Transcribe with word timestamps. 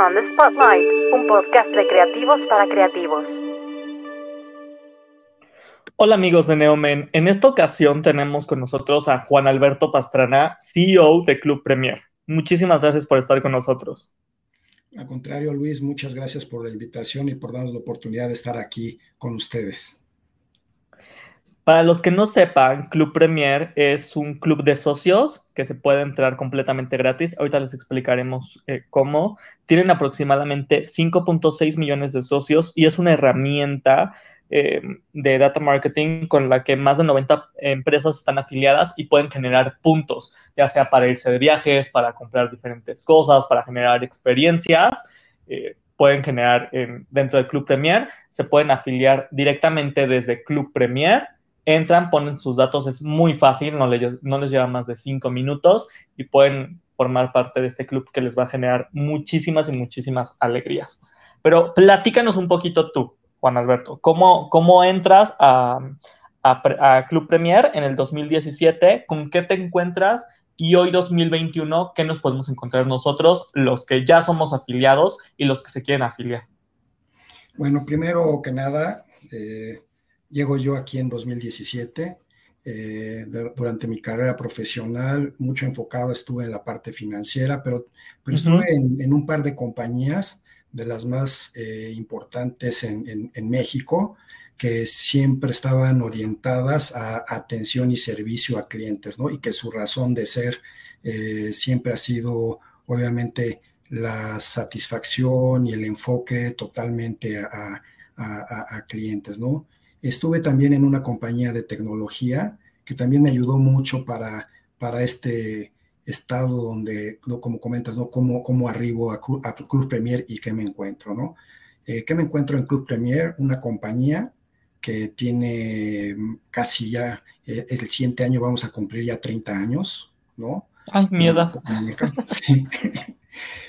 On 0.00 0.12
the 0.12 0.32
Spotlight, 0.32 0.88
un 1.12 1.28
podcast 1.28 1.70
de 1.70 1.86
creativos 1.86 2.40
para 2.48 2.66
creativos. 2.66 3.22
Hola 5.94 6.16
amigos 6.16 6.48
de 6.48 6.56
Neomen, 6.56 7.10
en 7.12 7.28
esta 7.28 7.46
ocasión 7.46 8.02
tenemos 8.02 8.46
con 8.46 8.58
nosotros 8.58 9.06
a 9.06 9.20
Juan 9.20 9.46
Alberto 9.46 9.92
Pastrana, 9.92 10.56
CEO 10.58 11.22
de 11.24 11.38
Club 11.38 11.62
Premier. 11.62 12.02
Muchísimas 12.26 12.80
gracias 12.80 13.06
por 13.06 13.18
estar 13.18 13.40
con 13.40 13.52
nosotros. 13.52 14.16
Al 14.96 15.06
contrario, 15.06 15.54
Luis, 15.54 15.80
muchas 15.80 16.12
gracias 16.12 16.44
por 16.44 16.64
la 16.64 16.70
invitación 16.70 17.28
y 17.28 17.36
por 17.36 17.52
darnos 17.52 17.72
la 17.72 17.78
oportunidad 17.78 18.26
de 18.26 18.34
estar 18.34 18.56
aquí 18.56 18.98
con 19.16 19.34
ustedes. 19.34 20.00
Para 21.64 21.82
los 21.82 22.02
que 22.02 22.10
no 22.10 22.26
sepan, 22.26 22.90
Club 22.90 23.14
Premier 23.14 23.72
es 23.74 24.16
un 24.16 24.34
club 24.38 24.64
de 24.64 24.74
socios 24.74 25.50
que 25.54 25.64
se 25.64 25.74
puede 25.74 26.02
entrar 26.02 26.36
completamente 26.36 26.98
gratis. 26.98 27.38
Ahorita 27.38 27.58
les 27.58 27.72
explicaremos 27.72 28.62
eh, 28.66 28.84
cómo. 28.90 29.38
Tienen 29.64 29.90
aproximadamente 29.90 30.82
5.6 30.82 31.78
millones 31.78 32.12
de 32.12 32.22
socios 32.22 32.72
y 32.76 32.84
es 32.84 32.98
una 32.98 33.12
herramienta 33.12 34.12
eh, 34.50 34.82
de 35.14 35.38
data 35.38 35.58
marketing 35.58 36.26
con 36.26 36.50
la 36.50 36.64
que 36.64 36.76
más 36.76 36.98
de 36.98 37.04
90 37.04 37.48
empresas 37.56 38.18
están 38.18 38.36
afiliadas 38.36 38.92
y 38.98 39.06
pueden 39.06 39.30
generar 39.30 39.78
puntos, 39.80 40.34
ya 40.54 40.68
sea 40.68 40.90
para 40.90 41.08
irse 41.08 41.32
de 41.32 41.38
viajes, 41.38 41.88
para 41.88 42.12
comprar 42.12 42.50
diferentes 42.50 43.02
cosas, 43.02 43.46
para 43.46 43.64
generar 43.64 44.04
experiencias. 44.04 45.02
Eh, 45.46 45.76
pueden 45.96 46.22
generar 46.22 46.70
dentro 47.10 47.38
del 47.38 47.48
Club 47.48 47.66
Premier, 47.66 48.08
se 48.28 48.44
pueden 48.44 48.70
afiliar 48.70 49.28
directamente 49.30 50.06
desde 50.06 50.42
Club 50.42 50.72
Premier 50.72 51.28
entran, 51.66 52.10
ponen 52.10 52.38
sus 52.38 52.56
datos, 52.56 52.86
es 52.86 53.02
muy 53.02 53.34
fácil, 53.34 53.78
no, 53.78 53.88
no 54.22 54.38
les 54.38 54.50
lleva 54.50 54.66
más 54.66 54.86
de 54.86 54.94
cinco 54.96 55.30
minutos 55.30 55.88
y 56.16 56.24
pueden 56.24 56.80
formar 56.96 57.32
parte 57.32 57.60
de 57.60 57.66
este 57.66 57.86
club 57.86 58.08
que 58.12 58.20
les 58.20 58.38
va 58.38 58.44
a 58.44 58.48
generar 58.48 58.88
muchísimas 58.92 59.68
y 59.68 59.76
muchísimas 59.76 60.36
alegrías. 60.40 61.00
Pero 61.42 61.74
platícanos 61.74 62.36
un 62.36 62.48
poquito 62.48 62.92
tú, 62.92 63.16
Juan 63.40 63.56
Alberto, 63.56 63.98
¿cómo, 64.00 64.48
cómo 64.50 64.84
entras 64.84 65.36
a, 65.40 65.78
a, 66.42 67.06
Club 67.08 67.26
Premier 67.26 67.70
en 67.74 67.84
el 67.84 67.96
2017? 67.96 69.04
¿Con 69.06 69.30
qué 69.30 69.42
te 69.42 69.54
encuentras? 69.54 70.26
Y 70.56 70.74
hoy 70.76 70.90
2021, 70.90 71.92
¿qué 71.94 72.04
nos 72.04 72.20
podemos 72.20 72.48
encontrar 72.48 72.86
nosotros, 72.86 73.48
los 73.54 73.84
que 73.84 74.04
ya 74.04 74.22
somos 74.22 74.52
afiliados 74.52 75.18
y 75.36 75.44
los 75.44 75.62
que 75.62 75.70
se 75.70 75.82
quieren 75.82 76.02
afiliar? 76.02 76.42
Bueno, 77.56 77.84
primero 77.84 78.40
que 78.42 78.52
nada, 78.52 79.04
eh, 79.32 79.80
Llego 80.34 80.56
yo 80.56 80.76
aquí 80.76 80.98
en 80.98 81.08
2017. 81.08 82.18
Eh, 82.64 83.26
durante 83.54 83.86
mi 83.86 84.00
carrera 84.00 84.34
profesional, 84.34 85.32
mucho 85.38 85.64
enfocado 85.64 86.10
estuve 86.10 86.44
en 86.44 86.50
la 86.50 86.64
parte 86.64 86.92
financiera, 86.92 87.62
pero, 87.62 87.86
pero 88.24 88.36
estuve 88.36 88.64
en, 88.72 89.12
un 89.12 89.26
par 89.26 89.44
de 89.44 89.54
compañías 89.54 90.42
de 90.72 90.86
las 90.86 91.04
más 91.04 91.52
eh, 91.54 91.92
importantes 91.94 92.82
en, 92.82 93.48
México, 93.48 94.16
que 94.56 94.86
siempre 94.86 95.50
estaban 95.50 96.02
orientadas 96.02 96.94
a 96.94 97.24
atención 97.28 97.90
y 97.90 97.96
servicio 97.96 98.58
a 98.58 98.68
clientes, 98.68 99.18
¿no? 99.18 99.30
Y 99.30 99.38
que 99.38 99.52
su 99.52 99.70
razón 99.70 100.14
de 100.14 100.26
ser 100.26 100.60
eh, 101.02 101.52
siempre 101.52 101.92
ha 101.92 101.96
sido, 101.96 102.60
obviamente, 102.86 103.60
la 103.90 104.40
satisfacción 104.40 105.66
y 105.66 105.72
el 105.72 105.84
enfoque 105.84 106.52
totalmente 106.52 107.38
a, 107.38 107.80
a, 108.16 108.76
a 108.76 108.86
clientes, 108.86 109.38
¿no? 109.38 109.66
Estuve 110.00 110.40
también 110.40 110.72
en 110.74 110.84
una 110.84 111.02
compañía 111.02 111.52
de 111.52 111.62
tecnología 111.62 112.58
que 112.84 112.94
también 112.94 113.22
me 113.22 113.30
ayudó 113.30 113.58
mucho 113.58 114.04
para, 114.04 114.46
para 114.78 115.02
este 115.02 115.72
estado 116.04 116.62
donde, 116.62 117.18
como 117.40 117.58
comentas, 117.58 117.96
¿no? 117.96 118.10
Cómo, 118.10 118.42
cómo 118.42 118.68
arribo 118.68 119.12
a, 119.12 119.20
Club 119.20 119.88
Premier 119.88 120.24
y 120.28 120.38
qué 120.38 120.52
me 120.52 120.62
encuentro, 120.62 121.14
¿no? 121.14 121.36
Eh, 121.86 122.04
¿Qué 122.04 122.14
me 122.14 122.24
encuentro 122.24 122.58
en 122.58 122.66
Club 122.66 122.86
Premier? 122.86 123.34
Una 123.38 123.60
compañía 123.60 124.33
que 124.84 125.08
tiene 125.08 126.14
casi 126.50 126.90
ya, 126.90 127.24
eh, 127.46 127.64
el 127.70 127.88
siguiente 127.88 128.22
año 128.22 128.38
vamos 128.38 128.64
a 128.64 128.70
cumplir 128.70 129.02
ya 129.02 129.18
30 129.18 129.56
años, 129.56 130.12
¿no? 130.36 130.68
Ay, 130.92 131.08
miedo. 131.10 131.50
Sí. 132.28 132.66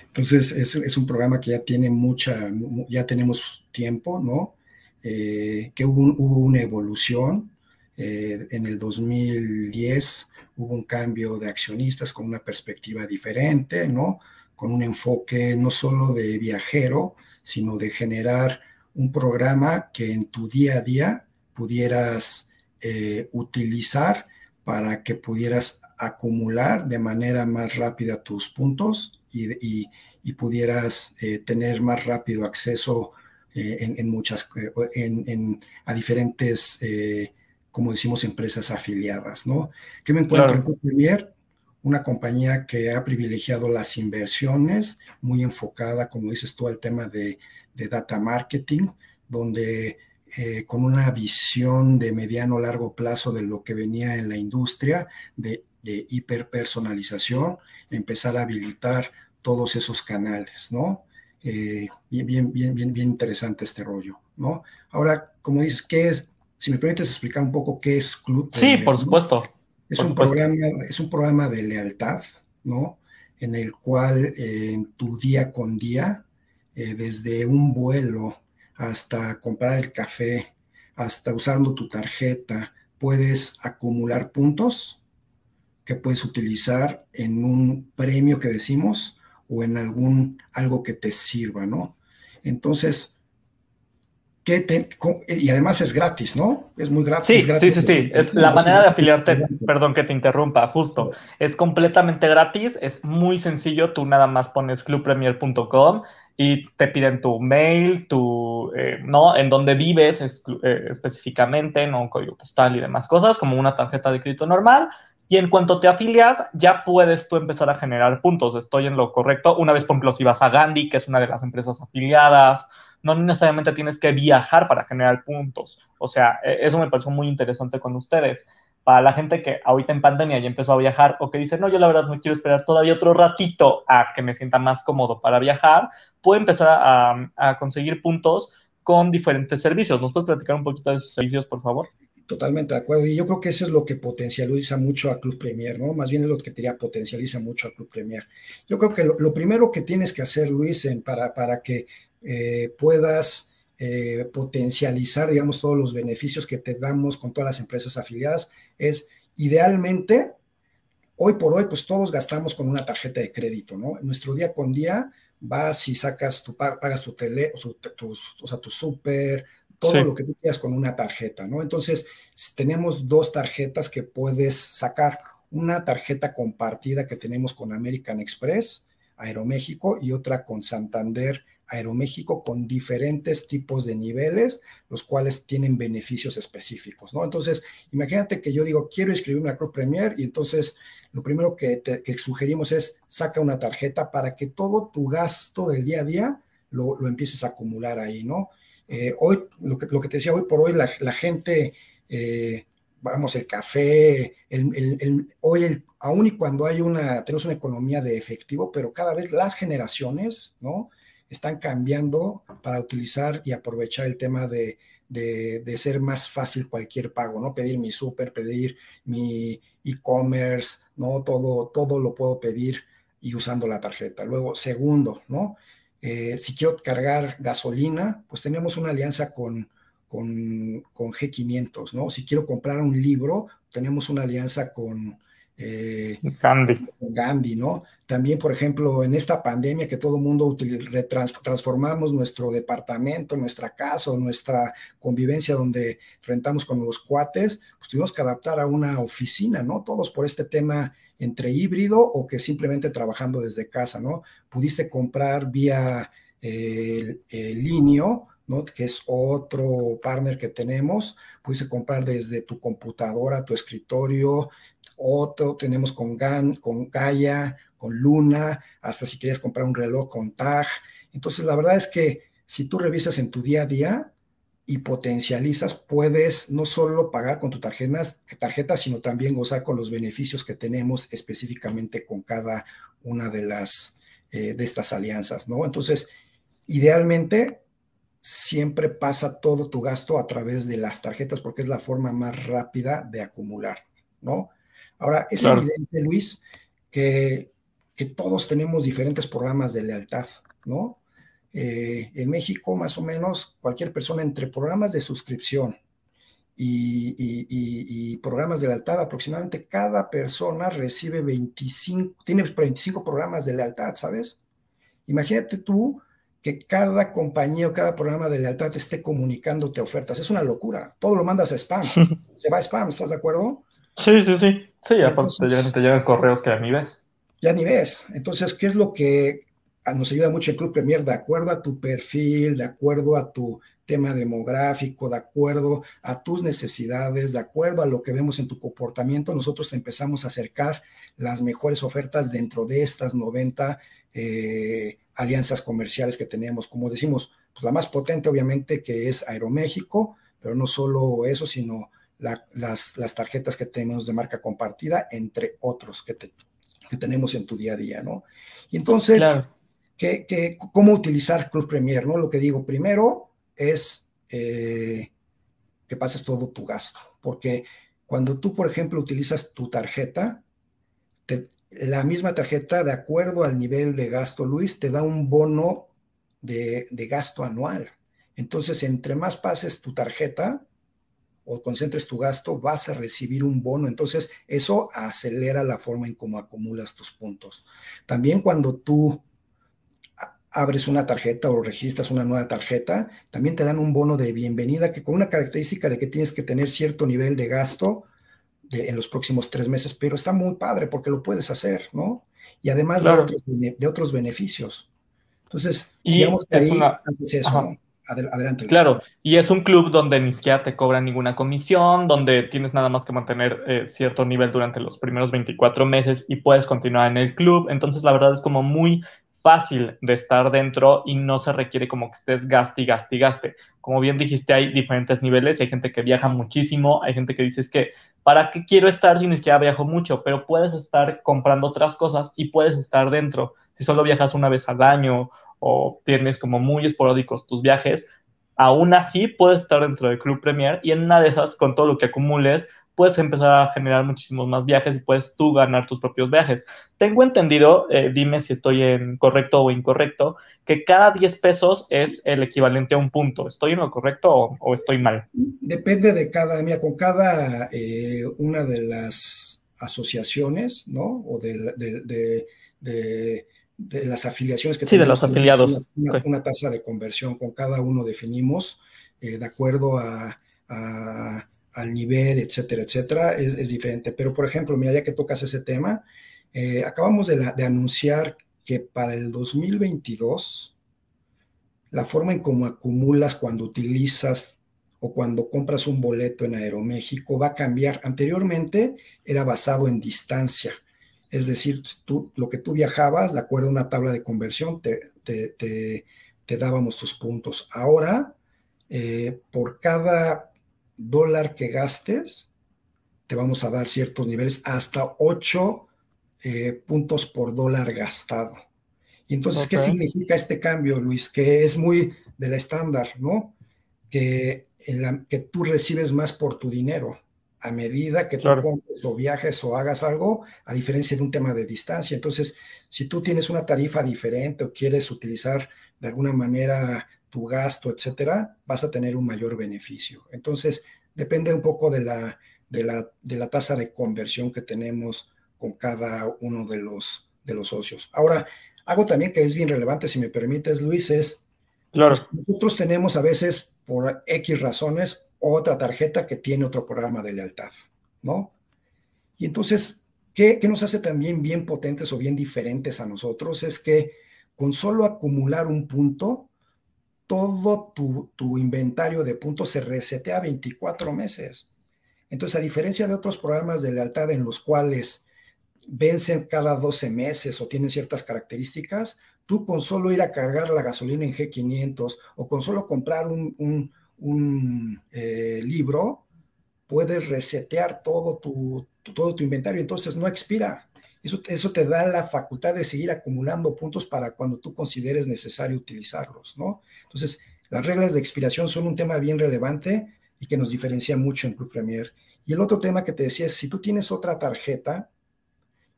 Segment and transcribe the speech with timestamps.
[0.07, 2.51] Entonces, es, es, un programa que ya tiene mucha,
[2.89, 4.55] ya tenemos tiempo, ¿no?
[5.03, 7.49] Eh, que hubo, una evolución.
[7.95, 14.19] Eh, en el 2010 hubo un cambio de accionistas con una perspectiva diferente, ¿no?
[14.53, 18.59] Con un enfoque no solo de viajero, sino de generar
[18.95, 22.49] un programa que en tu día a día pudieras
[22.81, 24.27] eh, utilizar
[24.63, 29.87] para que pudieras acumular de manera más rápida tus puntos y,
[30.37, 31.13] pudieras
[31.45, 33.13] tener más rápido acceso
[33.57, 34.49] eh, en, muchas,
[34.95, 35.13] eh,
[35.85, 37.33] a diferentes, eh,
[37.71, 39.69] como decimos, empresas afiliadas, ¿no?
[40.03, 41.33] ¿Qué me encuentro en Premier?
[41.81, 47.39] Una compañía que ha privilegiado las inversiones, muy enfocada, como dices tú, al tema de,
[47.75, 48.87] data marketing,
[49.27, 49.97] donde
[50.67, 55.63] con una visión de mediano largo plazo de lo que venía en la industria de,
[55.81, 57.57] de hiperpersonalización,
[57.89, 61.03] empezar a habilitar todos esos canales, ¿no?
[61.43, 64.63] Eh, bien, bien, bien, bien, bien interesante este rollo, ¿no?
[64.89, 66.27] Ahora, como dices, ¿qué es?
[66.57, 68.49] Si me permites explicar un poco qué es Club.
[68.51, 69.43] Sí, por supuesto.
[69.87, 70.55] Es, un Programa,
[70.89, 72.23] es un programa de lealtad,
[72.63, 72.97] ¿no?
[73.37, 76.24] En el cual eh, en tu día con día,
[76.75, 78.41] eh, desde un vuelo
[78.75, 80.53] hasta comprar el café,
[80.95, 85.01] hasta usando tu tarjeta, puedes acumular puntos
[85.83, 91.65] que puedes utilizar en un premio que decimos o en algún algo que te sirva,
[91.65, 91.95] ¿no?
[92.43, 93.14] Entonces,
[94.45, 94.87] ¿qué te,
[95.27, 96.69] y además es gratis, ¿no?
[96.77, 97.25] Es muy gratis.
[97.25, 98.11] Sí, sí, sí, sí.
[98.13, 101.11] Es la manera de afiliarte, perdón que te interrumpa, justo.
[101.39, 103.91] Es completamente gratis, es muy sencillo.
[103.91, 106.03] Tú nada más pones clubpremier.com
[106.37, 109.35] y te piden tu mail, tu, eh, ¿no?
[109.35, 112.07] En dónde vives eh, específicamente, ¿no?
[112.11, 114.89] Código postal y demás cosas, como una tarjeta de crédito normal.
[115.27, 118.53] Y en cuanto te afilias, ya puedes tú empezar a generar puntos.
[118.53, 119.57] Estoy en lo correcto.
[119.57, 122.69] Una vez, por ejemplo, si vas a Gandhi, que es una de las empresas afiliadas,
[123.05, 125.79] no necesariamente tienes que viajar para generar puntos.
[125.99, 128.47] O sea, e, eso me pareció muy interesante con ustedes.
[128.83, 131.69] Para la gente que ahorita en pandemia ya empezó a viajar o que dice, no,
[131.69, 135.21] yo la verdad no quiero esperar todavía otro ratito a que me sienta más cómodo
[135.21, 135.89] para viajar,
[136.21, 140.01] puede empezar a, a conseguir puntos con diferentes servicios.
[140.01, 141.87] ¿Nos puedes platicar un poquito de esos servicios, por favor?
[142.27, 143.05] Totalmente de acuerdo.
[143.05, 145.93] Y yo creo que eso es lo que potencializa mucho a Club Premier, ¿no?
[145.93, 148.23] Más bien es lo que diría potencializa mucho a Club Premier.
[148.67, 151.85] Yo creo que lo, primero que tienes que hacer, Luis, para, para que
[152.25, 157.97] eh, puedas eh, potencializar, digamos, todos los beneficios que te damos con todas las empresas
[157.97, 160.31] afiliadas, es idealmente,
[161.17, 163.99] hoy por hoy, pues todos gastamos con una tarjeta de crédito, ¿no?
[163.99, 168.69] En nuestro día con día, vas y sacas tu, pagas tu tele, o sea, tu
[168.69, 169.45] súper,
[169.77, 171.61] todo lo que tú quieras con una tarjeta, ¿no?
[171.61, 172.07] Entonces,
[172.55, 175.19] tenemos dos tarjetas que puedes sacar.
[175.51, 182.67] Una tarjeta compartida que tenemos con American Express, Aeroméxico, y otra con Santander Aeroméxico con
[182.67, 187.23] diferentes tipos de niveles, los cuales tienen beneficios específicos, ¿no?
[187.23, 190.77] Entonces, imagínate que yo digo, quiero inscribirme a Club Premier y entonces
[191.11, 195.85] lo primero que, te, sugerimos es saca una tarjeta para que todo tu gasto del
[195.85, 196.41] día a día
[196.71, 198.49] lo, empieces a acumular ahí, ¿no?
[198.87, 201.73] Eh, hoy, lo que, lo que te decía, hoy por hoy la, gente...
[202.09, 202.65] Eh,
[203.01, 208.17] vamos, el café, el, hoy, el, aún y cuando hay una, tenemos una economía de
[208.17, 210.89] efectivo, pero cada vez las generaciones, ¿no?
[211.29, 214.77] Están cambiando para utilizar y aprovechar el tema de,
[215.09, 217.53] de, ser más fácil cualquier pago, ¿no?
[217.53, 221.21] Pedir mi súper, pedir mi e-commerce, ¿no?
[221.23, 222.83] Todo, todo lo puedo pedir
[223.21, 224.25] y usando la tarjeta.
[224.25, 225.57] Luego, segundo, ¿no?
[226.01, 229.67] Eh, si quiero cargar gasolina, pues tenemos una alianza con,
[230.07, 232.09] con, con, G500, ¿no?
[232.09, 235.17] Si quiero comprar un libro, tenemos una alianza con,
[235.57, 236.87] eh, Gandhi.
[236.99, 237.83] Gandhi, ¿no?
[238.05, 240.55] También, por ejemplo, en esta pandemia que todo el mundo
[241.43, 248.13] transformamos nuestro departamento, nuestra casa o nuestra convivencia donde rentamos con los cuates, pues tuvimos
[248.13, 249.83] que adaptar a una oficina, ¿no?
[249.83, 254.21] Todos por este tema entre híbrido o que simplemente trabajando desde casa, ¿no?
[254.49, 256.11] Pudiste comprar vía
[256.41, 258.63] el, Linio, ¿no?
[258.63, 264.49] que es otro partner que tenemos, pudiste comprar desde tu computadora, tu escritorio,
[264.97, 270.31] otro tenemos con, Gan, con Gaia, con Luna, hasta si quieres comprar un reloj con
[270.31, 270.67] TAG.
[271.13, 274.13] Entonces, la verdad es que si tú revisas en tu día a día
[274.65, 280.43] y potencializas, puedes no solo pagar con tu tarjeta, sino también gozar con los beneficios
[280.43, 282.65] que tenemos específicamente con cada
[283.03, 283.99] una de las
[284.31, 285.63] eh, de estas alianzas, ¿no?
[285.65, 286.07] Entonces,
[286.67, 287.61] idealmente
[288.21, 292.47] siempre pasa todo tu gasto a través de las tarjetas porque es la forma más
[292.47, 293.85] rápida de acumular,
[294.21, 294.49] ¿no?
[294.99, 296.41] Ahora, es evidente, Luis,
[296.89, 297.51] que,
[298.15, 300.27] todos tenemos diferentes programas de lealtad,
[300.65, 300.99] ¿no?
[301.53, 305.77] Eh, en México, más o menos, cualquier persona entre programas de suscripción
[306.57, 314.41] y, programas de lealtad, aproximadamente cada persona recibe 25, tiene 25 programas de lealtad, ¿sabes?
[315.07, 316.01] Imagínate tú
[316.41, 320.19] que cada compañía o cada programa de lealtad esté comunicándote ofertas.
[320.19, 320.95] Es una locura.
[320.99, 321.83] Todo lo mandas a spam.
[322.37, 323.63] Se va a spam, ¿estás de acuerdo?
[323.95, 324.63] Sí, sí, sí.
[324.87, 327.03] Sí, ya te, llegan, correos que ya ni ves.
[327.41, 328.05] Ya ni ves.
[328.13, 329.41] Entonces, ¿qué es lo que
[329.95, 331.03] nos ayuda mucho el Club Premier?
[331.03, 336.43] De acuerdo a tu perfil, de acuerdo a tu tema demográfico, de acuerdo a tus
[336.43, 340.83] necesidades, de acuerdo a lo que vemos en tu comportamiento, nosotros te empezamos a acercar
[341.17, 343.79] las mejores ofertas dentro de estas 90
[344.13, 346.67] eh, alianzas comerciales que tenemos.
[346.67, 351.89] Como decimos, pues la más potente obviamente que es Aeroméxico, pero no solo eso, sino
[352.53, 356.15] las, tarjetas que tenemos de marca compartida, entre otros que,
[356.97, 358.23] tenemos en tu día a día, ¿no?
[358.69, 359.23] Y entonces,
[360.71, 362.17] cómo utilizar Club Premier, ¿no?
[362.17, 365.11] Lo que digo primero es eh,
[365.87, 367.65] que pases todo tu gasto, porque
[368.05, 370.43] cuando tú, por ejemplo, utilizas tu tarjeta,
[371.71, 375.87] la misma tarjeta, de acuerdo al nivel de gasto, Luis, te da un bono
[376.41, 377.89] de, de gasto anual.
[378.35, 380.65] Entonces, entre más pases tu tarjeta,
[381.45, 383.87] o concentres tu gasto, vas a recibir un bono.
[383.87, 387.65] Entonces, eso acelera la forma en cómo acumulas tus puntos.
[388.05, 389.21] También cuando tú
[390.51, 394.91] abres una tarjeta o registras una nueva tarjeta, también te dan un bono de bienvenida
[394.91, 398.05] que con una característica de que tienes que tener cierto nivel de gasto
[398.71, 402.25] en los próximos tres meses, pero está muy padre porque lo puedes hacer, ¿no?
[402.61, 404.89] Y además de, otros, beneficios.
[405.43, 406.79] Entonces, digamos que ahí
[407.31, 408.67] eso, adelante.
[408.67, 412.89] Claro, y es un club donde ni siquiera te cobran ninguna comisión, donde tienes nada
[412.89, 417.17] más que mantener eh, cierto nivel durante los primeros 24 meses y puedes continuar en
[417.17, 417.67] el club.
[417.69, 419.01] Entonces, la verdad es como muy
[419.45, 423.19] fácil de estar dentro y no se requiere como que estés gaste y gaste y
[423.19, 423.55] gaste.
[423.79, 427.61] Como bien dijiste, hay diferentes niveles, hay gente que viaja muchísimo, hay gente que dice
[427.61, 427.91] es que,
[428.23, 430.23] ¿para qué quiero estar si ni siquiera viajo mucho?
[430.23, 433.53] Pero puedes estar comprando otras cosas y puedes estar dentro.
[433.73, 438.09] Si solo viajas una vez al año o tienes como muy esporádicos tus viajes,
[438.55, 441.87] aún así puedes estar dentro del Club Premier y en una de esas, con todo
[441.87, 445.99] lo que acumules, puedes empezar a generar muchísimos más viajes y puedes tú ganar tus
[445.99, 446.65] propios viajes.
[446.97, 452.25] Tengo entendido, eh, dime si estoy en correcto o incorrecto, que cada 10 pesos es
[452.25, 453.47] el equivalente a un punto.
[453.47, 455.25] ¿Estoy en lo correcto o, estoy mal?
[455.33, 461.21] Depende de cada, mira, con cada eh, una de las asociaciones, ¿no?
[461.27, 462.45] O de, de
[462.85, 465.81] de las afiliaciones que sí, de los afiliados.
[465.95, 468.79] Una, tasa de conversión, con cada uno definimos
[469.19, 474.11] eh, de acuerdo a, al nivel, etcétera, etcétera, es, diferente.
[474.11, 476.03] Pero, por ejemplo, mira, ya que tocas ese tema,
[476.53, 480.75] eh, acabamos de, de, anunciar que para el 2022,
[481.91, 484.57] la forma en cómo acumulas cuando utilizas
[485.01, 488.01] o cuando compras un boleto en Aeroméxico va a cambiar.
[488.03, 490.73] Anteriormente era basado en distancia
[491.35, 495.11] es decir, tú, lo que tú viajabas, de acuerdo a una tabla de conversión, te,
[495.25, 497.67] te, dábamos tus puntos.
[497.73, 498.35] Ahora,
[498.89, 500.53] eh, por cada
[500.95, 502.49] dólar que gastes,
[503.27, 505.87] te vamos a dar ciertos niveles, hasta 8
[506.43, 508.55] eh, puntos por dólar gastado.
[509.27, 511.27] Y entonces, ¿qué significa este cambio, Luis?
[511.27, 513.53] Que es muy de la estándar, ¿no?
[514.09, 517.19] Que, en la, que tú recibes más por tu dinero
[517.65, 521.53] a medida que tú compres o viajes o hagas algo, a diferencia de un tema
[521.53, 522.13] de distancia.
[522.13, 522.55] Entonces,
[522.89, 525.67] si tú tienes una tarifa diferente o quieres utilizar
[525.99, 530.27] de alguna manera tu gasto, etcétera, vas a tener un mayor beneficio.
[530.31, 530.83] Entonces,
[531.15, 535.73] depende un poco de la, de la, de la tasa de conversión que tenemos con
[535.73, 538.09] cada uno de los, de los socios.
[538.13, 538.45] Ahora,
[538.85, 541.45] algo también que es bien relevante, si me permites, Luis, es
[541.95, 542.17] Claro.
[542.17, 547.33] Pues, nosotros tenemos a veces, por X razones, otra tarjeta que tiene otro programa de
[547.33, 547.71] lealtad,
[548.21, 548.51] ¿no?
[549.37, 553.63] Y entonces, ¿qué, nos hace también bien potentes o bien diferentes a nosotros?
[553.63, 554.11] Es que
[554.55, 556.49] con solo acumular un punto,
[557.27, 561.67] todo tu, tu inventario de puntos se resetea 24 meses.
[562.29, 565.25] Entonces, a diferencia de otros programas de lealtad en los cuales
[565.87, 570.81] vencen cada 12 meses o tienen ciertas características, tú con solo ir a cargar la
[570.81, 573.93] gasolina en G500 o con solo comprar un,
[575.11, 576.25] eh, libro,
[576.87, 580.89] puedes resetear todo tu, todo tu inventario, entonces no expira.
[581.21, 585.77] Eso, eso, te da la facultad de seguir acumulando puntos para cuando tú consideres necesario
[585.77, 586.81] utilizarlos, ¿no?
[587.03, 591.47] Entonces, las reglas de expiración son un tema bien relevante y que nos diferencia mucho
[591.47, 592.13] en Club Premier.
[592.45, 595.09] Y el otro tema que te decía es, si tú tienes otra tarjeta,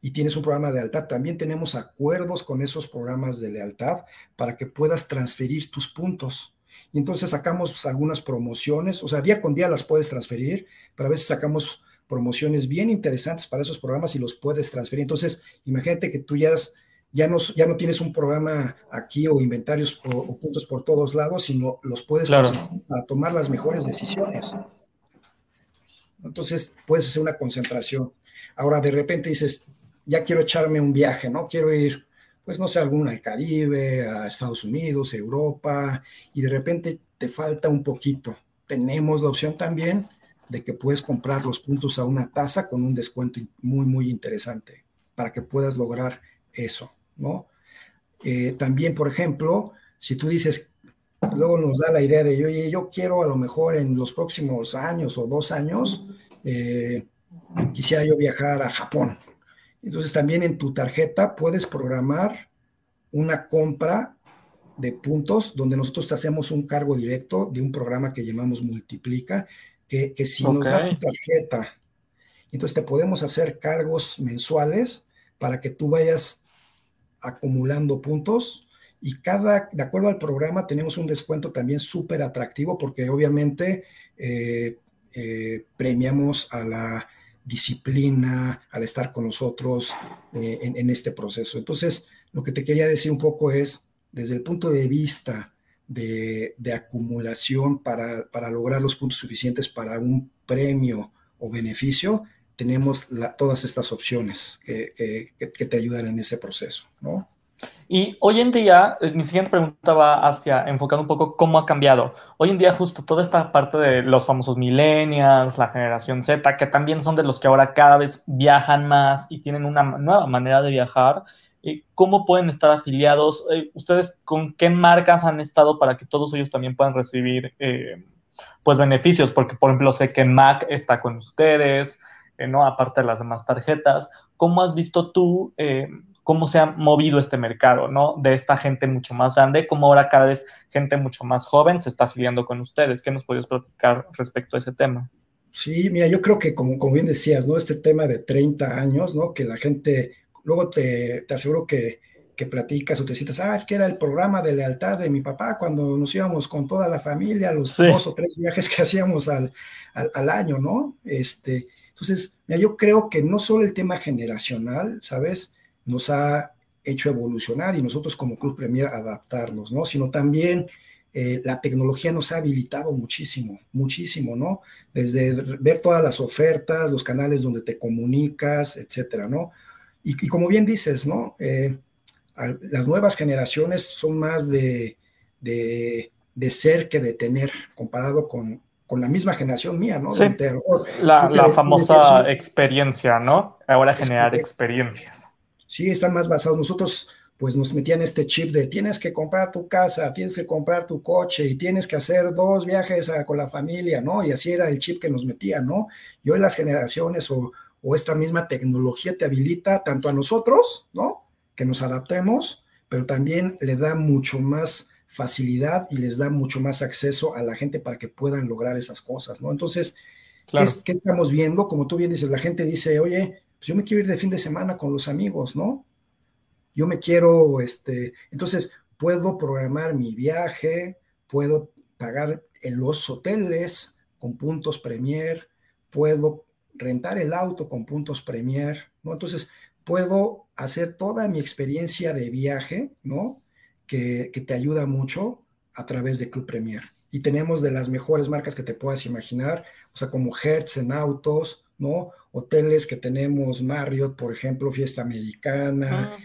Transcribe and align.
y 0.01 0.11
tienes 0.11 0.35
un 0.35 0.43
programa 0.43 0.69
de 0.69 0.75
lealtad, 0.75 1.07
también 1.07 1.37
tenemos 1.37 1.75
acuerdos 1.75 2.43
con 2.43 2.61
esos 2.61 2.87
programas 2.87 3.39
de 3.39 3.51
lealtad 3.51 4.05
para 4.35 4.55
que 4.55 4.67
puedas 4.67 5.07
transferir 5.07 5.71
tus 5.71 5.87
puntos. 5.87 6.55
Y 6.91 6.99
entonces 6.99 7.29
sacamos 7.29 7.85
algunas 7.85 8.21
promociones, 8.21 9.03
o 9.03 9.07
sea, 9.07 9.21
día 9.21 9.41
con 9.41 9.53
día 9.53 9.69
las 9.69 9.83
puedes 9.83 10.09
transferir, 10.09 10.67
pero 10.95 11.07
a 11.07 11.11
veces 11.11 11.27
sacamos 11.27 11.81
promociones 12.07 12.67
bien 12.67 12.89
interesantes 12.89 13.47
para 13.47 13.63
esos 13.63 13.79
programas 13.79 14.15
y 14.15 14.19
los 14.19 14.35
puedes 14.35 14.71
transferir. 14.71 15.03
Entonces, 15.03 15.41
imagínate 15.65 16.09
que 16.09 16.19
tú 16.19 16.37
ya, 16.37 16.51
ya, 17.11 17.27
no, 17.27 17.37
ya 17.55 17.65
no 17.65 17.75
tienes 17.75 18.01
un 18.01 18.13
programa 18.13 18.75
aquí 18.91 19.27
o 19.27 19.41
inventarios 19.41 20.01
o, 20.05 20.37
puntos 20.37 20.65
por 20.65 20.83
todos 20.83 21.13
lados, 21.13 21.45
sino 21.45 21.79
los 21.83 22.03
puedes 22.03 22.29
claro. 22.29 22.51
para 22.87 23.03
tomar 23.03 23.33
las 23.33 23.49
mejores 23.49 23.85
decisiones. 23.85 24.55
Entonces, 26.23 26.73
puedes 26.85 27.07
hacer 27.07 27.21
una 27.21 27.37
concentración. 27.37 28.13
Ahora, 28.55 28.79
de 28.79 28.91
repente 28.91 29.29
dices, 29.29 29.63
ya 30.05 30.23
quiero 30.23 30.41
echarme 30.41 30.79
un 30.79 30.93
viaje, 30.93 31.29
¿no? 31.29 31.47
Quiero 31.47 31.73
ir, 31.73 32.06
pues 32.47 32.61
no 32.61 32.69
sé, 32.69 32.79
algún 32.79 33.09
al 33.09 33.19
Caribe, 33.19 34.07
a 34.07 34.25
Estados 34.25 34.63
Unidos, 34.63 35.13
Europa, 35.13 36.01
y 36.33 36.41
de 36.41 36.49
repente 36.49 36.97
te 37.17 37.27
falta 37.27 37.67
un 37.67 37.83
poquito. 37.83 38.37
Tenemos 38.65 39.21
la 39.21 39.27
opción 39.27 39.57
también 39.57 40.07
de 40.47 40.63
que 40.63 40.71
puedes 40.71 41.01
comprar 41.01 41.45
los 41.45 41.59
puntos 41.59 41.99
a 41.99 42.05
una 42.05 42.31
tasa 42.31 42.69
con 42.69 42.85
un 42.85 42.95
descuento 42.95 43.41
muy, 43.61 43.85
muy 43.85 44.09
interesante 44.09 44.85
para 45.13 45.33
que 45.33 45.41
puedas 45.41 45.75
lograr 45.75 46.21
eso, 46.53 46.93
¿no? 47.17 47.47
Eh, 48.23 48.53
también, 48.57 48.95
por 48.95 49.09
ejemplo, 49.09 49.73
si 49.99 50.15
tú 50.15 50.29
dices, 50.29 50.71
luego 51.35 51.57
nos 51.57 51.77
da 51.79 51.91
la 51.91 52.01
idea 52.01 52.23
de, 52.23 52.45
oye, 52.45 52.71
yo 52.71 52.89
quiero 52.89 53.23
a 53.23 53.27
lo 53.27 53.35
mejor 53.35 53.75
en 53.75 53.93
los 53.93 54.13
próximos 54.13 54.73
años 54.73 55.17
o 55.17 55.27
dos 55.27 55.51
años, 55.51 56.07
eh, 56.45 57.07
quisiera 57.73 58.05
yo 58.05 58.15
viajar 58.15 58.63
a 58.63 58.69
Japón, 58.69 59.19
entonces 59.81 60.11
también 60.11 60.43
en 60.43 60.57
tu 60.57 60.73
tarjeta 60.73 61.35
puedes 61.35 61.65
programar 61.65 62.49
una 63.11 63.47
compra 63.47 64.17
de 64.77 64.91
puntos 64.91 65.55
donde 65.55 65.77
nosotros 65.77 66.07
te 66.07 66.13
hacemos 66.13 66.51
un 66.51 66.67
cargo 66.67 66.95
directo 66.95 67.49
de 67.51 67.61
un 67.61 67.71
programa 67.71 68.13
que 68.13 68.25
llamamos 68.25 68.61
Multiplica, 68.61 69.47
que, 69.87 70.13
si 70.25 70.43
nos 70.43 70.65
das 70.65 70.89
tu 70.89 70.99
tarjeta, 70.99 71.67
entonces 72.51 72.75
te 72.75 72.81
podemos 72.81 73.23
hacer 73.23 73.59
cargos 73.59 74.19
mensuales 74.19 75.05
para 75.37 75.59
que 75.59 75.69
tú 75.69 75.89
vayas 75.89 76.43
acumulando 77.21 78.01
puntos 78.01 78.67
y 79.01 79.19
cada, 79.21 79.69
de 79.71 79.83
acuerdo 79.83 80.09
al 80.09 80.17
programa, 80.17 80.67
tenemos 80.67 80.97
un 80.97 81.07
descuento 81.07 81.51
también 81.51 81.79
súper 81.79 82.21
atractivo 82.21 82.77
porque 82.77 83.09
obviamente 83.09 83.83
eh, 84.17 84.77
eh, 85.13 85.65
premiamos 85.75 86.47
a 86.51 86.63
la 86.63 87.07
disciplina, 87.47 88.61
al 88.69 88.83
estar 88.83 89.11
con 89.13 89.23
nosotros 89.23 89.93
eh, 90.33 90.59
en, 90.61 90.89
este 90.89 91.11
proceso. 91.11 91.57
Entonces, 91.57 92.05
lo 92.33 92.43
que 92.43 92.51
te 92.51 92.65
quería 92.65 92.87
decir 92.87 93.09
un 93.09 93.17
poco 93.17 93.51
es, 93.51 93.85
desde 94.11 94.35
el 94.35 94.43
punto 94.43 94.69
de 94.69 94.87
vista 94.89 95.53
de, 95.87 96.55
acumulación 96.75 97.81
para, 97.81 98.51
lograr 98.51 98.81
los 98.81 98.97
puntos 98.97 99.17
suficientes 99.17 99.69
para 99.69 99.97
un 99.97 100.29
premio 100.45 101.13
o 101.39 101.49
beneficio, 101.49 102.23
tenemos 102.57 103.07
todas 103.37 103.63
estas 103.63 103.93
opciones 103.93 104.59
que, 104.65 105.33
que 105.37 105.65
te 105.65 105.77
ayudan 105.77 106.07
en 106.07 106.19
ese 106.19 106.37
proceso, 106.37 106.89
¿no? 106.99 107.29
Y 107.89 108.17
hoy 108.19 108.41
en 108.41 108.51
día, 108.51 108.97
eh, 108.99 109.11
mi 109.11 109.23
siguiente 109.23 109.49
pregunta 109.49 109.93
va 109.93 110.27
hacia, 110.27 110.67
enfocando 110.67 111.03
un 111.03 111.07
poco 111.07 111.37
cómo 111.37 111.57
ha 111.57 111.65
cambiado. 111.65 112.13
Hoy 112.37 112.49
en 112.49 112.57
día, 112.57 112.73
justo 112.73 113.03
toda 113.03 113.21
esta 113.21 113.51
parte 113.51 113.77
de 113.77 114.01
los 114.03 114.25
famosos 114.25 114.57
millennials, 114.57 115.57
la 115.57 115.69
generación 115.69 116.21
Z, 116.21 116.57
que 116.57 116.67
también 116.67 117.01
son 117.01 117.15
de 117.15 117.23
los 117.23 117.39
que 117.39 117.47
ahora 117.47 117.73
cada 117.73 117.97
vez 117.97 118.23
viajan 118.27 118.87
más 118.87 119.31
y 119.31 119.39
tienen 119.39 119.65
una 119.65 119.83
nueva 119.83 120.27
manera 120.27 120.61
de 120.61 120.71
viajar, 120.71 121.23
eh, 121.63 121.83
¿cómo 121.95 122.25
pueden 122.25 122.49
estar 122.49 122.71
afiliados? 122.71 123.47
Eh, 123.51 123.71
¿Ustedes 123.73 124.21
con 124.25 124.53
qué 124.53 124.69
marcas 124.69 125.25
han 125.25 125.39
estado 125.39 125.79
para 125.79 125.95
que 125.97 126.05
todos 126.05 126.33
ellos 126.33 126.51
también 126.51 126.75
puedan 126.75 126.93
recibir 126.93 127.53
pues 128.63 128.77
beneficios? 128.77 129.31
Porque, 129.31 129.55
por 129.55 129.71
ejemplo, 129.71 129.93
sé 129.93 130.11
que 130.11 130.25
Mac 130.25 130.65
está 130.69 130.99
con 131.01 131.17
ustedes, 131.17 132.01
¿no? 132.37 132.65
Aparte 132.65 133.01
de 133.01 133.07
las 133.07 133.19
demás 133.19 133.45
tarjetas. 133.45 134.09
¿Cómo 134.35 134.61
has 134.61 134.75
visto 134.75 135.11
tú 135.11 135.53
cómo 136.27 136.45
se 136.45 136.59
ha 136.59 136.65
movido 136.65 137.19
este 137.19 137.37
mercado, 137.37 137.87
¿no? 137.87 138.15
De 138.21 138.33
esta 138.33 138.57
gente 138.57 138.85
mucho 138.85 139.13
más 139.13 139.35
grande, 139.35 139.65
como 139.65 139.87
ahora 139.87 140.09
cada 140.09 140.25
vez 140.25 140.45
gente 140.69 140.97
mucho 140.97 141.23
más 141.23 141.47
joven 141.47 141.79
se 141.79 141.87
está 141.87 142.03
afiliando 142.03 142.45
con 142.45 142.59
ustedes. 142.59 143.01
¿Qué 143.01 143.11
nos 143.11 143.23
podrías 143.23 143.47
platicar 143.47 144.09
respecto 144.11 144.57
a 144.57 144.59
ese 144.59 144.73
tema? 144.73 145.09
Sí, 145.53 145.89
mira, 145.89 146.05
yo 146.07 146.21
creo 146.21 146.37
que 146.37 146.53
como, 146.53 146.77
como 146.77 146.95
bien 146.95 147.05
decías, 147.05 147.47
¿no? 147.47 147.55
Este 147.55 147.75
tema 147.75 148.07
de 148.07 148.19
30 148.19 148.77
años, 148.77 149.15
¿no? 149.15 149.33
Que 149.33 149.45
la 149.45 149.55
gente, 149.55 150.15
luego 150.43 150.69
te, 150.69 151.21
te 151.21 151.33
aseguro 151.33 151.65
que, 151.65 152.01
que 152.35 152.45
platicas 152.45 152.99
o 152.99 153.05
te 153.05 153.15
citas, 153.15 153.39
ah, 153.39 153.55
es 153.55 153.63
que 153.63 153.75
era 153.75 153.85
el 153.85 153.97
programa 153.97 154.41
de 154.41 154.51
lealtad 154.51 154.97
de 154.97 155.09
mi 155.09 155.21
papá 155.21 155.57
cuando 155.57 155.95
nos 155.95 156.13
íbamos 156.13 156.49
con 156.49 156.67
toda 156.67 156.89
la 156.89 156.99
familia, 156.99 157.53
los 157.53 157.71
sí. 157.71 157.87
dos 157.87 158.05
o 158.05 158.13
tres 158.13 158.35
viajes 158.37 158.67
que 158.67 158.81
hacíamos 158.81 159.29
al, 159.29 159.53
al, 159.93 160.11
al, 160.13 160.29
año, 160.29 160.57
¿no? 160.57 160.97
Este, 161.05 161.69
entonces, 161.87 162.35
mira, 162.47 162.59
yo 162.59 162.75
creo 162.75 163.09
que 163.09 163.23
no 163.23 163.39
solo 163.39 163.63
el 163.63 163.73
tema 163.73 163.95
generacional, 163.95 164.99
¿sabes? 165.01 165.53
Nos 165.87 166.11
ha 166.11 166.51
hecho 166.83 167.09
evolucionar 167.09 167.75
y 167.75 167.81
nosotros 167.81 168.15
como 168.15 168.37
Club 168.37 168.55
Premier 168.55 168.87
adaptarnos, 168.87 169.71
¿no? 169.71 169.83
Sino 169.83 170.09
también 170.09 170.67
eh, 171.13 171.41
la 171.43 171.59
tecnología 171.59 172.11
nos 172.11 172.31
ha 172.31 172.37
habilitado 172.37 172.91
muchísimo, 172.91 173.59
muchísimo, 173.73 174.35
¿no? 174.35 174.61
Desde 174.93 175.33
ver 175.59 175.81
todas 175.81 176.03
las 176.03 176.19
ofertas, 176.19 176.91
los 176.91 177.03
canales 177.03 177.41
donde 177.41 177.61
te 177.61 177.77
comunicas, 177.77 178.77
etcétera, 178.77 179.27
¿no? 179.27 179.51
Y, 180.03 180.27
como 180.27 180.47
bien 180.47 180.65
dices, 180.65 181.05
¿no? 181.05 181.35
Eh, 181.39 181.77
las 182.69 182.87
nuevas 182.87 183.15
generaciones 183.15 183.83
son 183.83 184.17
más 184.17 184.47
de, 184.47 184.95
de, 185.41 186.49
ser 186.49 186.87
que 186.87 186.99
de 186.99 187.13
tener, 187.13 187.51
comparado 187.75 188.27
con, 188.27 188.61
con 188.85 189.01
la 189.01 189.09
misma 189.09 189.33
generación 189.33 189.77
mía, 189.79 189.99
¿no? 189.99 190.11
Sí. 190.11 190.23
La, 191.01 191.29
la 191.29 191.49
famosa 191.49 192.29
experiencia, 192.29 193.19
¿no? 193.19 193.57
Ahora 193.67 193.93
generar 193.93 194.35
experiencias. 194.35 195.27
Sí, 195.67 195.89
están 195.89 196.13
más 196.13 196.27
basados. 196.27 196.57
Nosotros 196.57 197.09
pues 197.37 197.55
nos 197.55 197.71
metían 197.73 198.01
este 198.01 198.25
chip 198.25 198.51
de 198.51 198.65
tienes 198.65 198.97
que 198.97 199.13
comprar 199.13 199.51
tu 199.51 199.67
casa, 199.67 200.11
tienes 200.11 200.35
que 200.35 200.47
comprar 200.47 200.87
tu 200.87 201.03
coche 201.03 201.45
y 201.45 201.55
tienes 201.55 201.85
que 201.85 201.95
hacer 201.95 202.33
dos 202.33 202.65
viajes 202.65 203.11
con 203.27 203.37
la 203.37 203.47
familia, 203.47 204.01
¿no? 204.01 204.23
Y 204.23 204.31
así 204.31 204.51
era 204.51 204.69
el 204.69 204.79
chip 204.79 204.99
que 204.99 205.09
nos 205.09 205.23
metían, 205.23 205.67
¿no? 205.67 205.87
Y 206.23 206.31
hoy 206.31 206.39
las 206.39 206.55
generaciones 206.55 207.29
o, 207.29 207.51
o 207.83 207.95
esta 207.95 208.15
misma 208.15 208.47
tecnología 208.47 209.15
te 209.15 209.25
habilita 209.25 209.83
tanto 209.83 210.09
a 210.09 210.13
nosotros, 210.13 210.87
¿no? 210.93 211.27
Que 211.53 211.65
nos 211.65 211.83
adaptemos, 211.83 212.65
pero 212.89 213.05
también 213.05 213.57
le 213.61 213.75
da 213.75 213.93
mucho 213.93 214.39
más 214.39 214.89
facilidad 215.05 215.87
y 215.89 215.97
les 215.97 216.17
da 216.17 216.29
mucho 216.29 216.59
más 216.59 216.81
acceso 216.81 217.35
a 217.35 217.43
la 217.43 217.55
gente 217.55 217.79
para 217.79 217.97
que 217.97 218.07
puedan 218.07 218.47
lograr 218.47 218.77
esas 218.77 219.01
cosas, 219.01 219.41
¿no? 219.41 219.51
Entonces, 219.51 219.95
¿qué, 220.51 220.91
estamos 220.91 221.31
viendo? 221.31 221.67
Como 221.67 221.87
tú 221.87 221.97
bien 221.97 222.11
dices, 222.11 222.29
la 222.29 222.37
gente 222.37 222.63
dice, 222.63 222.99
oye, 222.99 223.41
pues 223.57 223.67
yo 223.67 223.75
me 223.75 223.83
quiero 223.83 224.01
ir 224.01 224.07
de 224.07 224.17
fin 224.17 224.29
de 224.29 224.37
semana 224.37 224.77
con 224.77 224.93
los 224.93 225.07
amigos, 225.07 225.55
¿no? 225.55 225.87
yo 226.77 226.85
me 226.85 226.99
quiero, 226.99 227.59
este, 227.59 228.13
entonces 228.29 228.69
puedo 228.97 229.39
programar 229.39 229.95
mi 229.95 230.13
viaje, 230.13 230.99
puedo 231.25 231.71
pagar 231.97 232.43
en 232.61 232.77
los 232.77 233.09
hoteles 233.09 233.97
con 234.19 234.37
puntos 234.37 234.77
Premier, 234.77 235.49
puedo 235.89 236.45
rentar 236.75 237.17
el 237.17 237.33
auto 237.33 237.67
con 237.67 237.83
puntos 237.83 238.21
Premier, 238.21 238.91
¿no? 239.01 239.13
Entonces 239.13 239.47
puedo 239.83 240.49
hacer 240.55 240.95
toda 240.95 241.27
mi 241.27 241.39
experiencia 241.39 242.13
de 242.13 242.29
viaje, 242.29 242.93
¿no? 243.01 243.41
Que, 243.87 244.29
que 244.31 244.41
te 244.41 244.53
ayuda 244.53 244.85
mucho 244.85 245.43
a 245.73 245.83
través 245.87 246.19
de 246.19 246.29
Club 246.29 246.45
Premier. 246.45 246.83
Y 247.09 247.21
tenemos 247.21 247.63
de 247.63 247.71
las 247.71 247.89
mejores 247.89 248.29
marcas 248.29 248.53
que 248.53 248.61
te 248.61 248.75
puedas 248.75 249.07
imaginar, 249.07 249.63
o 249.95 249.97
sea, 249.97 250.11
como 250.11 250.31
Hertz 250.37 250.77
en 250.77 250.91
autos, 250.91 251.65
¿no? 251.79 252.11
Hoteles 252.31 252.85
que 252.85 252.97
tenemos, 252.97 253.61
Marriott, 253.61 254.15
por 254.15 254.33
ejemplo, 254.33 254.71
Fiesta 254.71 255.01
Americana, 255.01 256.17